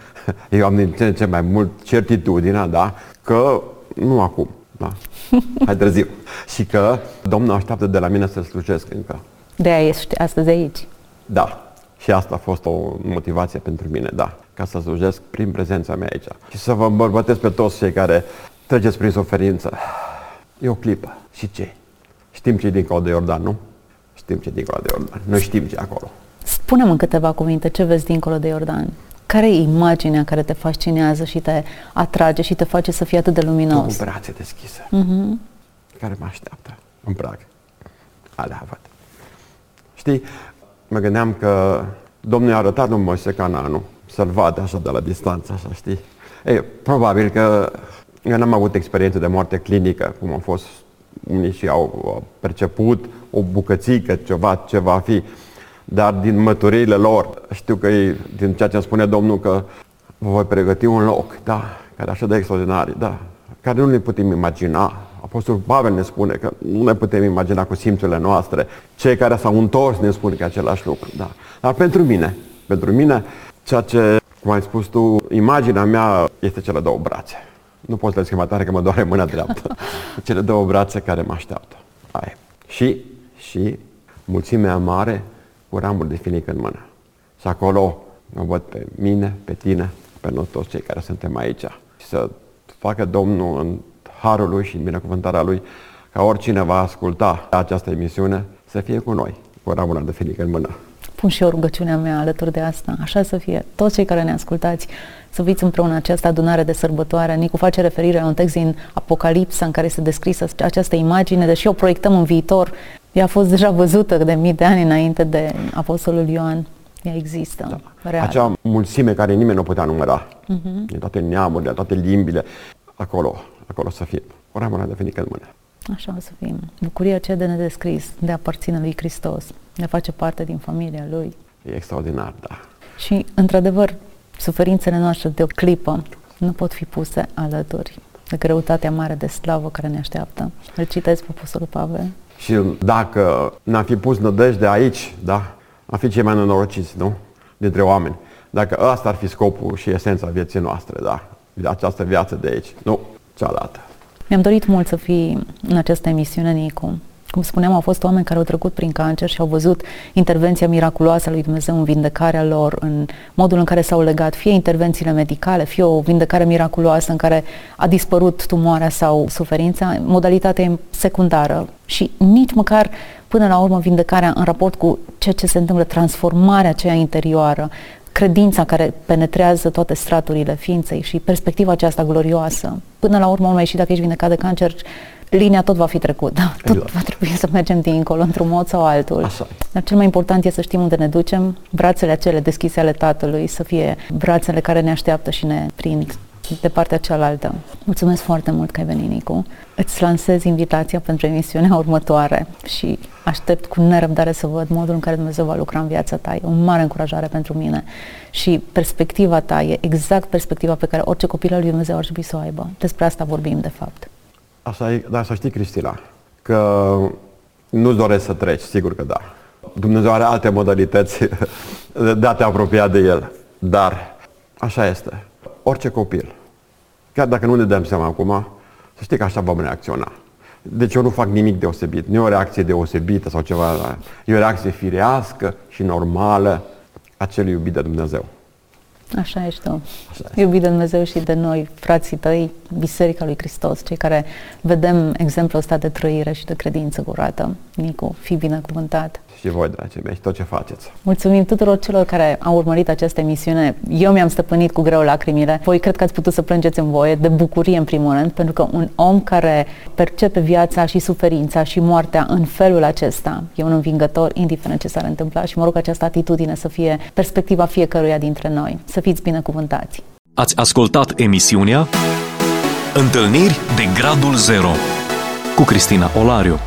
eu 0.49 0.65
am 0.65 0.75
din 0.75 0.91
ce 0.91 1.05
în 1.05 1.13
ce 1.13 1.25
mai 1.25 1.41
mult 1.41 1.69
certitudinea, 1.83 2.67
da, 2.67 2.93
că 3.21 3.61
nu 3.95 4.21
acum, 4.21 4.49
da, 4.71 4.91
mai 5.65 5.75
târziu. 5.77 6.07
și 6.53 6.65
că 6.65 6.99
Domnul 7.23 7.55
așteaptă 7.55 7.87
de 7.87 7.99
la 7.99 8.07
mine 8.07 8.27
să 8.27 8.41
slujesc 8.41 8.93
încă. 8.93 9.19
De 9.55 9.69
aia 9.69 9.87
ești 9.87 10.17
astăzi 10.17 10.49
aici. 10.49 10.87
Da. 11.25 11.61
Și 11.97 12.11
asta 12.11 12.33
a 12.35 12.37
fost 12.37 12.65
o 12.65 12.95
motivație 13.01 13.59
pentru 13.59 13.87
mine, 13.89 14.09
da. 14.13 14.37
Ca 14.53 14.65
să 14.65 14.79
slujesc 14.79 15.21
prin 15.29 15.51
prezența 15.51 15.95
mea 15.95 16.07
aici. 16.11 16.25
Și 16.49 16.57
să 16.57 16.73
vă 16.73 16.85
îmbărbătesc 16.85 17.39
pe 17.39 17.49
toți 17.49 17.77
cei 17.77 17.91
care 17.91 18.23
treceți 18.65 18.97
prin 18.97 19.11
suferință. 19.11 19.71
E 20.59 20.69
o 20.69 20.73
clipă. 20.73 21.17
Și 21.33 21.51
ce? 21.51 21.73
Știm 22.31 22.57
ce 22.57 22.67
e 22.67 22.69
dincolo 22.69 22.99
de 22.99 23.09
Iordan, 23.09 23.41
nu? 23.41 23.55
Știm 24.27 24.39
ce 24.39 24.49
e 24.49 24.51
dincolo 24.51 24.79
de 24.83 24.89
Iordan. 24.97 25.21
Noi 25.25 25.41
știm 25.41 25.65
ce 25.65 25.75
e 25.75 25.79
acolo. 25.81 26.11
Spune-mi 26.43 26.89
în 26.89 26.97
câteva 26.97 27.31
cuvinte 27.31 27.69
ce 27.69 27.83
vezi 27.83 28.05
dincolo 28.05 28.37
de 28.37 28.47
Iordan. 28.47 28.89
Care 29.25 29.47
e 29.49 29.53
imaginea 29.61 30.23
care 30.23 30.43
te 30.43 30.53
fascinează 30.53 31.23
și 31.23 31.39
te 31.39 31.63
atrage 31.93 32.41
și 32.41 32.53
te 32.55 32.63
face 32.63 32.91
să 32.91 33.05
fii 33.05 33.17
atât 33.17 33.33
de 33.33 33.41
Două 33.41 33.53
luminos? 33.53 33.97
brațe 33.97 34.31
deschise. 34.37 34.87
Mhm. 34.89 35.39
Care 35.99 36.15
mă 36.19 36.25
așteaptă 36.25 36.77
în 37.03 37.13
prag. 37.13 37.37
Alea 38.35 38.65
văd. 38.69 38.79
Știi, 39.95 40.21
mă 40.87 40.99
gândeam 40.99 41.33
că 41.33 41.83
Domnul 42.19 42.49
i-a 42.49 42.57
arătat 42.57 42.89
lui 42.89 42.99
Moise 43.01 43.31
Canaanul, 43.33 43.81
să-l 44.11 44.27
vadă 44.29 44.61
așa 44.61 44.77
de 44.83 44.89
la 44.89 44.99
distanță, 44.99 45.53
așa, 45.53 45.69
știi? 45.73 45.99
Ei, 46.45 46.61
probabil 46.83 47.29
că 47.29 47.71
eu 48.23 48.37
n-am 48.37 48.53
avut 48.53 48.75
experiență 48.75 49.19
de 49.19 49.27
moarte 49.27 49.57
clinică, 49.57 50.15
cum 50.19 50.31
au 50.31 50.39
fost 50.39 50.65
unii 51.27 51.51
și 51.51 51.67
au 51.67 52.23
perceput 52.39 53.05
o 53.29 53.41
bucățică, 53.41 54.15
ceva 54.15 54.63
ce 54.67 54.77
va 54.77 54.99
fi. 54.99 55.23
Dar 55.83 56.13
din 56.13 56.39
măturiile 56.39 56.95
lor, 56.95 57.41
știu 57.53 57.75
că 57.75 57.87
ei, 57.87 58.15
din 58.37 58.53
ceea 58.53 58.69
ce 58.69 58.75
îmi 58.75 58.85
spune 58.85 59.05
Domnul, 59.05 59.39
că 59.39 59.63
vă 60.17 60.29
voi 60.29 60.43
pregăti 60.43 60.85
un 60.85 61.05
loc, 61.05 61.37
da, 61.43 61.63
care 61.95 62.09
e 62.09 62.11
așa 62.11 62.25
de 62.25 62.35
extraordinar, 62.35 62.89
da, 62.89 63.19
care 63.61 63.79
nu 63.79 63.85
ne 63.85 63.99
putem 63.99 64.31
imagina. 64.31 64.93
Apostolul 65.23 65.61
Pavel 65.65 65.93
ne 65.93 66.01
spune 66.01 66.33
că 66.33 66.51
nu 66.57 66.83
ne 66.83 66.93
putem 66.93 67.23
imagina 67.23 67.65
cu 67.65 67.75
simțurile 67.75 68.17
noastre. 68.17 68.67
Cei 68.95 69.17
care 69.17 69.35
s-au 69.35 69.57
întors 69.59 69.97
ne 69.97 70.11
spun 70.11 70.35
că 70.35 70.43
e 70.43 70.45
același 70.45 70.85
lucru, 70.85 71.09
da. 71.17 71.29
Dar 71.61 71.73
pentru 71.73 72.03
mine, 72.03 72.37
pentru 72.67 72.91
mine, 72.91 73.23
ceea 73.63 73.81
ce, 73.81 74.17
cum 74.43 74.51
ai 74.51 74.61
spus 74.61 74.85
tu, 74.85 75.17
imaginea 75.31 75.85
mea 75.85 76.29
este 76.39 76.61
cele 76.61 76.79
două 76.79 76.97
brațe. 76.97 77.35
Nu 77.87 77.97
pot 77.97 78.13
să 78.13 78.19
le 78.19 78.25
schimb 78.25 78.47
tare 78.47 78.63
că 78.63 78.71
mă 78.71 78.81
doare 78.81 79.03
mâna 79.03 79.25
dreaptă. 79.25 79.75
Cele 80.25 80.41
două 80.41 80.65
brațe 80.65 80.99
care 80.99 81.21
mă 81.21 81.33
așteaptă. 81.33 81.75
Aia. 82.11 82.37
Și, 82.67 82.97
și 83.37 83.79
mulțimea 84.25 84.77
mare 84.77 85.23
cu 85.69 85.77
ramuri 85.77 86.09
de 86.09 86.15
finic 86.15 86.47
în 86.47 86.57
mână. 86.57 86.79
Și 87.39 87.47
acolo 87.47 88.03
mă 88.25 88.43
văd 88.43 88.61
pe 88.61 88.85
mine, 88.95 89.35
pe 89.43 89.53
tine, 89.53 89.89
pe 90.21 90.31
noi 90.31 90.47
toți 90.51 90.69
cei 90.69 90.81
care 90.81 90.99
suntem 90.99 91.37
aici. 91.37 91.65
Și 91.97 92.05
să 92.05 92.29
facă 92.77 93.05
Domnul 93.05 93.59
în 93.59 93.77
harul 94.21 94.49
Lui 94.49 94.65
și 94.65 94.75
în 94.75 94.83
binecuvântarea 94.83 95.41
Lui 95.41 95.61
ca 96.11 96.23
oricine 96.23 96.61
va 96.61 96.79
asculta 96.81 97.47
această 97.51 97.89
emisiune 97.89 98.43
să 98.69 98.81
fie 98.81 98.99
cu 98.99 99.11
noi, 99.11 99.35
cu 99.63 99.71
ramura 99.71 99.99
de 99.99 100.11
finic 100.11 100.39
în 100.39 100.49
mână. 100.49 100.69
Pun 101.15 101.29
și 101.29 101.43
eu 101.43 101.49
rugăciunea 101.49 101.97
mea 101.97 102.19
alături 102.19 102.51
de 102.51 102.59
asta. 102.59 102.95
Așa 103.01 103.23
să 103.23 103.37
fie. 103.37 103.65
Toți 103.75 103.93
cei 103.93 104.05
care 104.05 104.23
ne 104.23 104.31
ascultați, 104.31 104.87
să 105.29 105.43
fiți 105.43 105.63
împreună 105.63 105.95
această 105.95 106.27
adunare 106.27 106.63
de 106.63 106.73
sărbătoare. 106.73 107.35
Nicu 107.35 107.57
face 107.57 107.81
referire 107.81 108.19
la 108.19 108.25
un 108.25 108.33
text 108.33 108.53
din 108.53 108.75
Apocalipsa 108.93 109.65
în 109.65 109.71
care 109.71 109.85
este 109.87 110.01
descrisă 110.01 110.47
această 110.59 110.95
imagine, 110.95 111.45
deși 111.45 111.67
o 111.67 111.73
proiectăm 111.73 112.17
în 112.17 112.23
viitor. 112.23 112.71
Ea 113.11 113.23
a 113.23 113.27
fost 113.27 113.49
deja 113.49 113.69
văzută 113.69 114.17
de 114.17 114.33
mii 114.33 114.53
de 114.53 114.65
ani 114.65 114.81
înainte 114.81 115.23
de 115.23 115.53
Apostolul 115.73 116.27
Ioan. 116.27 116.67
Ea 117.03 117.15
există. 117.15 117.67
Da. 117.69 118.09
Real. 118.09 118.25
Acea 118.25 118.53
mulțime 118.61 119.13
care 119.13 119.33
nimeni 119.33 119.55
nu 119.55 119.63
putea 119.63 119.83
număra. 119.83 120.27
Uh-huh. 120.27 120.85
Din 120.85 120.99
toate 120.99 121.19
neamurile, 121.19 121.71
toate 121.71 121.93
limbile. 121.93 122.43
Acolo, 122.95 123.35
acolo 123.65 123.89
să 123.89 124.03
fie. 124.03 124.21
O 124.51 124.59
ramură 124.59 124.85
de 124.87 124.93
finică 124.97 125.19
în 125.21 125.27
mână. 125.29 125.45
Așa 125.95 126.13
o 126.17 126.19
să 126.19 126.31
fim. 126.39 126.59
Bucuria 126.81 127.15
aceea 127.15 127.37
de 127.37 127.45
nedescris, 127.45 128.11
de 128.19 128.31
a 128.31 128.33
aparține 128.33 128.79
lui 128.79 128.93
Hristos, 128.95 129.45
de 129.75 129.83
a 129.83 129.87
face 129.87 130.11
parte 130.11 130.43
din 130.43 130.57
familia 130.57 131.05
Lui. 131.09 131.35
E 131.65 131.75
extraordinar, 131.75 132.33
da. 132.39 132.59
Și, 132.97 133.25
într-adevăr, 133.33 133.95
suferințele 134.39 134.97
noastre 134.97 135.29
de 135.29 135.43
o 135.43 135.45
clipă 135.45 136.03
nu 136.37 136.51
pot 136.51 136.73
fi 136.73 136.85
puse 136.85 137.25
alături 137.33 137.99
de 138.29 138.37
greutatea 138.37 138.91
mare 138.91 139.13
de 139.13 139.27
slavă 139.27 139.69
care 139.69 139.87
ne 139.87 139.97
așteaptă. 139.97 140.51
Îl 140.75 140.83
citesc 140.83 141.23
pe 141.23 141.27
Apostolul 141.35 141.67
Pavel. 141.69 142.05
Și 142.37 142.59
dacă 142.79 143.53
n-am 143.63 143.83
fi 143.83 143.95
pus 143.95 144.17
nădejde 144.17 144.67
aici, 144.67 145.15
da, 145.23 145.55
am 145.85 145.97
fi 145.97 146.09
cei 146.09 146.21
mai 146.21 146.35
nenorociți, 146.35 146.93
nu? 146.97 147.13
Dintre 147.57 147.81
oameni. 147.81 148.15
Dacă 148.49 148.89
ăsta 148.91 149.09
ar 149.09 149.15
fi 149.15 149.27
scopul 149.27 149.75
și 149.75 149.89
esența 149.89 150.27
vieții 150.27 150.59
noastre, 150.59 150.99
da? 151.03 151.27
De 151.53 151.67
această 151.67 152.03
viață 152.03 152.35
de 152.35 152.47
aici, 152.47 152.75
nu 152.83 152.99
cealaltă. 153.35 153.79
Mi-am 154.27 154.41
dorit 154.41 154.65
mult 154.65 154.87
să 154.87 154.95
fii 154.95 155.47
în 155.67 155.77
această 155.77 156.09
emisiune, 156.09 156.51
Nicu. 156.51 156.99
Cum 157.29 157.41
spuneam, 157.41 157.73
au 157.73 157.81
fost 157.81 158.03
oameni 158.03 158.25
care 158.25 158.39
au 158.39 158.45
trecut 158.45 158.73
prin 158.73 158.91
cancer 158.91 159.29
și 159.29 159.39
au 159.39 159.45
văzut 159.45 159.81
intervenția 160.13 160.67
miraculoasă 160.67 161.29
a 161.29 161.31
lui 161.31 161.43
Dumnezeu 161.43 161.77
în 161.77 161.83
vindecarea 161.83 162.43
lor, 162.43 162.77
în 162.79 163.05
modul 163.33 163.57
în 163.57 163.63
care 163.63 163.81
s-au 163.81 164.01
legat 164.01 164.35
fie 164.35 164.51
intervențiile 164.51 165.11
medicale, 165.11 165.65
fie 165.65 165.83
o 165.83 165.99
vindecare 165.99 166.45
miraculoasă 166.45 167.11
în 167.11 167.17
care 167.17 167.43
a 167.75 167.87
dispărut 167.87 168.45
tumoarea 168.45 168.89
sau 168.89 169.25
suferința, 169.29 169.97
modalitatea 170.03 170.79
secundară 170.89 171.67
și 171.85 172.11
nici 172.17 172.53
măcar 172.53 172.89
până 173.27 173.47
la 173.47 173.57
urmă 173.57 173.79
vindecarea 173.79 174.33
în 174.35 174.43
raport 174.43 174.75
cu 174.75 174.99
ceea 175.17 175.33
ce 175.33 175.47
se 175.47 175.57
întâmplă, 175.57 175.83
transformarea 175.83 176.69
aceea 176.69 176.93
interioară, 176.93 177.69
credința 178.11 178.63
care 178.63 178.93
penetrează 179.05 179.69
toate 179.69 179.93
straturile 179.93 180.55
ființei 180.55 181.01
și 181.01 181.19
perspectiva 181.19 181.71
aceasta 181.71 182.03
glorioasă. 182.03 182.81
Până 182.99 183.17
la 183.17 183.27
urmă, 183.27 183.63
și 183.63 183.75
dacă 183.75 183.91
ești 183.91 184.01
vindecat 184.01 184.29
de 184.29 184.35
cancer, 184.35 184.75
linia 185.29 185.61
tot 185.61 185.75
va 185.75 185.85
fi 185.85 185.97
trecută. 185.97 186.55
Tot 186.63 186.75
exact. 186.75 186.93
va 186.93 186.99
trebui 186.99 187.27
să 187.27 187.47
mergem 187.51 187.81
dincolo, 187.81 188.21
într-un 188.21 188.47
mod 188.47 188.67
sau 188.67 188.85
altul. 188.85 189.23
Așa. 189.23 189.47
Dar 189.71 189.83
cel 189.83 189.95
mai 189.95 190.05
important 190.05 190.45
e 190.45 190.49
să 190.49 190.61
știm 190.61 190.81
unde 190.81 190.95
ne 190.95 191.07
ducem, 191.07 191.57
brațele 191.69 192.11
acele 192.11 192.39
deschise 192.39 192.79
ale 192.79 192.91
Tatălui, 192.91 193.47
să 193.47 193.63
fie 193.63 193.95
brațele 194.13 194.59
care 194.59 194.79
ne 194.81 194.91
așteaptă 194.91 195.31
și 195.31 195.45
ne 195.45 195.65
prind 195.75 196.17
de 196.61 196.69
partea 196.69 196.97
cealaltă. 196.97 197.55
Mulțumesc 197.83 198.21
foarte 198.21 198.51
mult 198.51 198.71
că 198.71 198.79
ai 198.79 198.85
venit, 198.85 199.09
Nicu. 199.09 199.45
Îți 199.75 200.01
lansez 200.01 200.43
invitația 200.43 200.99
pentru 200.99 201.25
emisiunea 201.25 201.75
următoare 201.75 202.47
și 202.65 202.99
aștept 203.23 203.65
cu 203.65 203.81
nerăbdare 203.81 204.31
să 204.31 204.47
văd 204.47 204.67
modul 204.69 204.93
în 204.93 204.99
care 204.99 205.15
Dumnezeu 205.15 205.45
va 205.45 205.55
lucra 205.55 205.79
în 205.79 205.87
viața 205.87 206.15
ta. 206.15 206.35
E 206.35 206.41
o 206.43 206.49
mare 206.49 206.81
încurajare 206.81 207.27
pentru 207.27 207.57
mine 207.57 207.83
și 208.31 208.63
perspectiva 208.71 209.39
ta 209.39 209.61
e 209.61 209.77
exact 209.81 210.29
perspectiva 210.29 210.75
pe 210.75 210.85
care 210.85 211.01
orice 211.05 211.25
copil 211.25 211.53
al 211.53 211.59
lui 211.59 211.69
Dumnezeu 211.69 211.97
ar 211.97 212.03
trebui 212.03 212.23
să 212.23 212.35
o 212.35 212.39
aibă. 212.39 212.69
Despre 212.79 213.05
asta 213.05 213.23
vorbim, 213.23 213.59
de 213.59 213.69
fapt. 213.69 214.09
Așa 214.67 214.93
e, 214.93 215.05
dar 215.09 215.25
să 215.25 215.33
știi, 215.33 215.49
Cristina, 215.49 215.99
că 216.41 216.97
nu-ți 217.69 217.97
doresc 217.97 218.25
să 218.25 218.33
treci, 218.33 218.61
sigur 218.61 218.95
că 218.95 219.03
da. 219.03 219.21
Dumnezeu 219.73 220.13
are 220.13 220.23
alte 220.23 220.49
modalități 220.49 221.19
de 222.17 222.27
a 222.27 222.33
te 222.33 222.43
apropia 222.43 222.87
de 222.87 222.99
El. 222.99 223.31
Dar 223.59 224.15
așa 224.57 224.87
este. 224.87 225.23
Orice 225.63 225.89
copil, 225.89 226.35
chiar 227.13 227.27
dacă 227.27 227.45
nu 227.45 227.55
ne 227.55 227.63
dăm 227.63 227.83
seama 227.83 228.05
acum, 228.05 228.47
să 228.93 229.03
știi 229.03 229.17
că 229.17 229.23
așa 229.23 229.41
vom 229.41 229.59
reacționa. 229.59 230.11
Deci 230.61 230.93
eu 230.93 231.01
nu 231.01 231.09
fac 231.09 231.27
nimic 231.27 231.59
deosebit. 231.59 232.07
Nu 232.07 232.15
e 232.15 232.19
o 232.19 232.27
reacție 232.27 232.63
deosebită 232.63 233.29
sau 233.29 233.41
ceva. 233.41 233.97
E 234.25 234.35
o 234.35 234.37
reacție 234.37 234.69
firească 234.69 235.55
și 235.69 235.83
normală 235.83 236.63
a 237.17 237.25
celui 237.25 237.51
iubit 237.51 237.73
de 237.73 237.81
Dumnezeu. 237.81 238.25
Așa 239.15 239.45
ești 239.45 239.61
tu. 239.61 239.81
Așa 240.09 240.23
este. 240.25 240.41
Iubit 240.41 240.61
de 240.61 240.67
Dumnezeu 240.67 241.03
și 241.03 241.19
de 241.19 241.33
noi, 241.33 241.69
frații 241.73 242.17
tăi, 242.17 242.51
Biserica 242.79 243.25
lui 243.25 243.35
Hristos, 243.37 243.85
cei 243.85 243.97
care 243.97 244.25
vedem 244.61 245.13
exemplul 245.17 245.59
ăsta 245.59 245.77
de 245.77 245.89
trăire 245.89 246.31
și 246.31 246.45
de 246.45 246.53
credință 246.53 247.01
curată. 247.01 247.55
Nicu, 247.75 248.15
fi 248.19 248.35
binecuvântat 248.35 249.21
și 249.39 249.49
voi, 249.49 249.69
dragii 249.69 250.01
mei, 250.03 250.13
și 250.13 250.19
tot 250.19 250.35
ce 250.35 250.43
faceți. 250.43 250.91
Mulțumim 251.01 251.45
tuturor 251.45 251.79
celor 251.79 252.05
care 252.05 252.37
au 252.41 252.55
urmărit 252.55 252.89
această 252.89 253.21
emisiune. 253.21 253.75
Eu 253.89 254.11
mi-am 254.11 254.27
stăpânit 254.27 254.71
cu 254.71 254.81
greu 254.81 255.01
lacrimile. 255.01 255.61
Voi 255.63 255.79
cred 255.79 255.95
că 255.95 256.03
ați 256.03 256.13
putut 256.13 256.33
să 256.33 256.41
plângeți 256.41 256.79
în 256.79 256.91
voie, 256.91 257.15
de 257.15 257.27
bucurie 257.27 257.77
în 257.77 257.83
primul 257.83 258.13
rând, 258.13 258.31
pentru 258.31 258.53
că 258.53 258.67
un 258.71 258.89
om 258.95 259.21
care 259.21 259.65
percepe 259.95 260.39
viața 260.39 260.85
și 260.85 260.99
suferința 260.99 261.63
și 261.63 261.79
moartea 261.79 262.25
în 262.29 262.45
felul 262.45 262.83
acesta 262.83 263.43
e 263.55 263.63
un 263.63 263.71
învingător, 263.71 264.31
indiferent 264.33 264.79
ce 264.79 264.87
s-ar 264.87 265.03
întâmpla 265.03 265.45
și 265.45 265.57
mă 265.57 265.63
rog 265.63 265.75
această 265.75 266.05
atitudine 266.05 266.55
să 266.55 266.67
fie 266.67 266.97
perspectiva 267.13 267.65
fiecăruia 267.65 268.17
dintre 268.17 268.49
noi. 268.49 268.79
Să 268.97 269.03
fiți 269.03 269.21
binecuvântați! 269.21 270.03
Ați 270.33 270.57
ascultat 270.57 271.19
emisiunea 271.19 271.87
Întâlniri 272.93 273.59
de 273.75 273.83
Gradul 273.99 274.35
Zero 274.35 274.71
cu 275.55 275.63
Cristina 275.63 276.11
Olariu. 276.19 276.59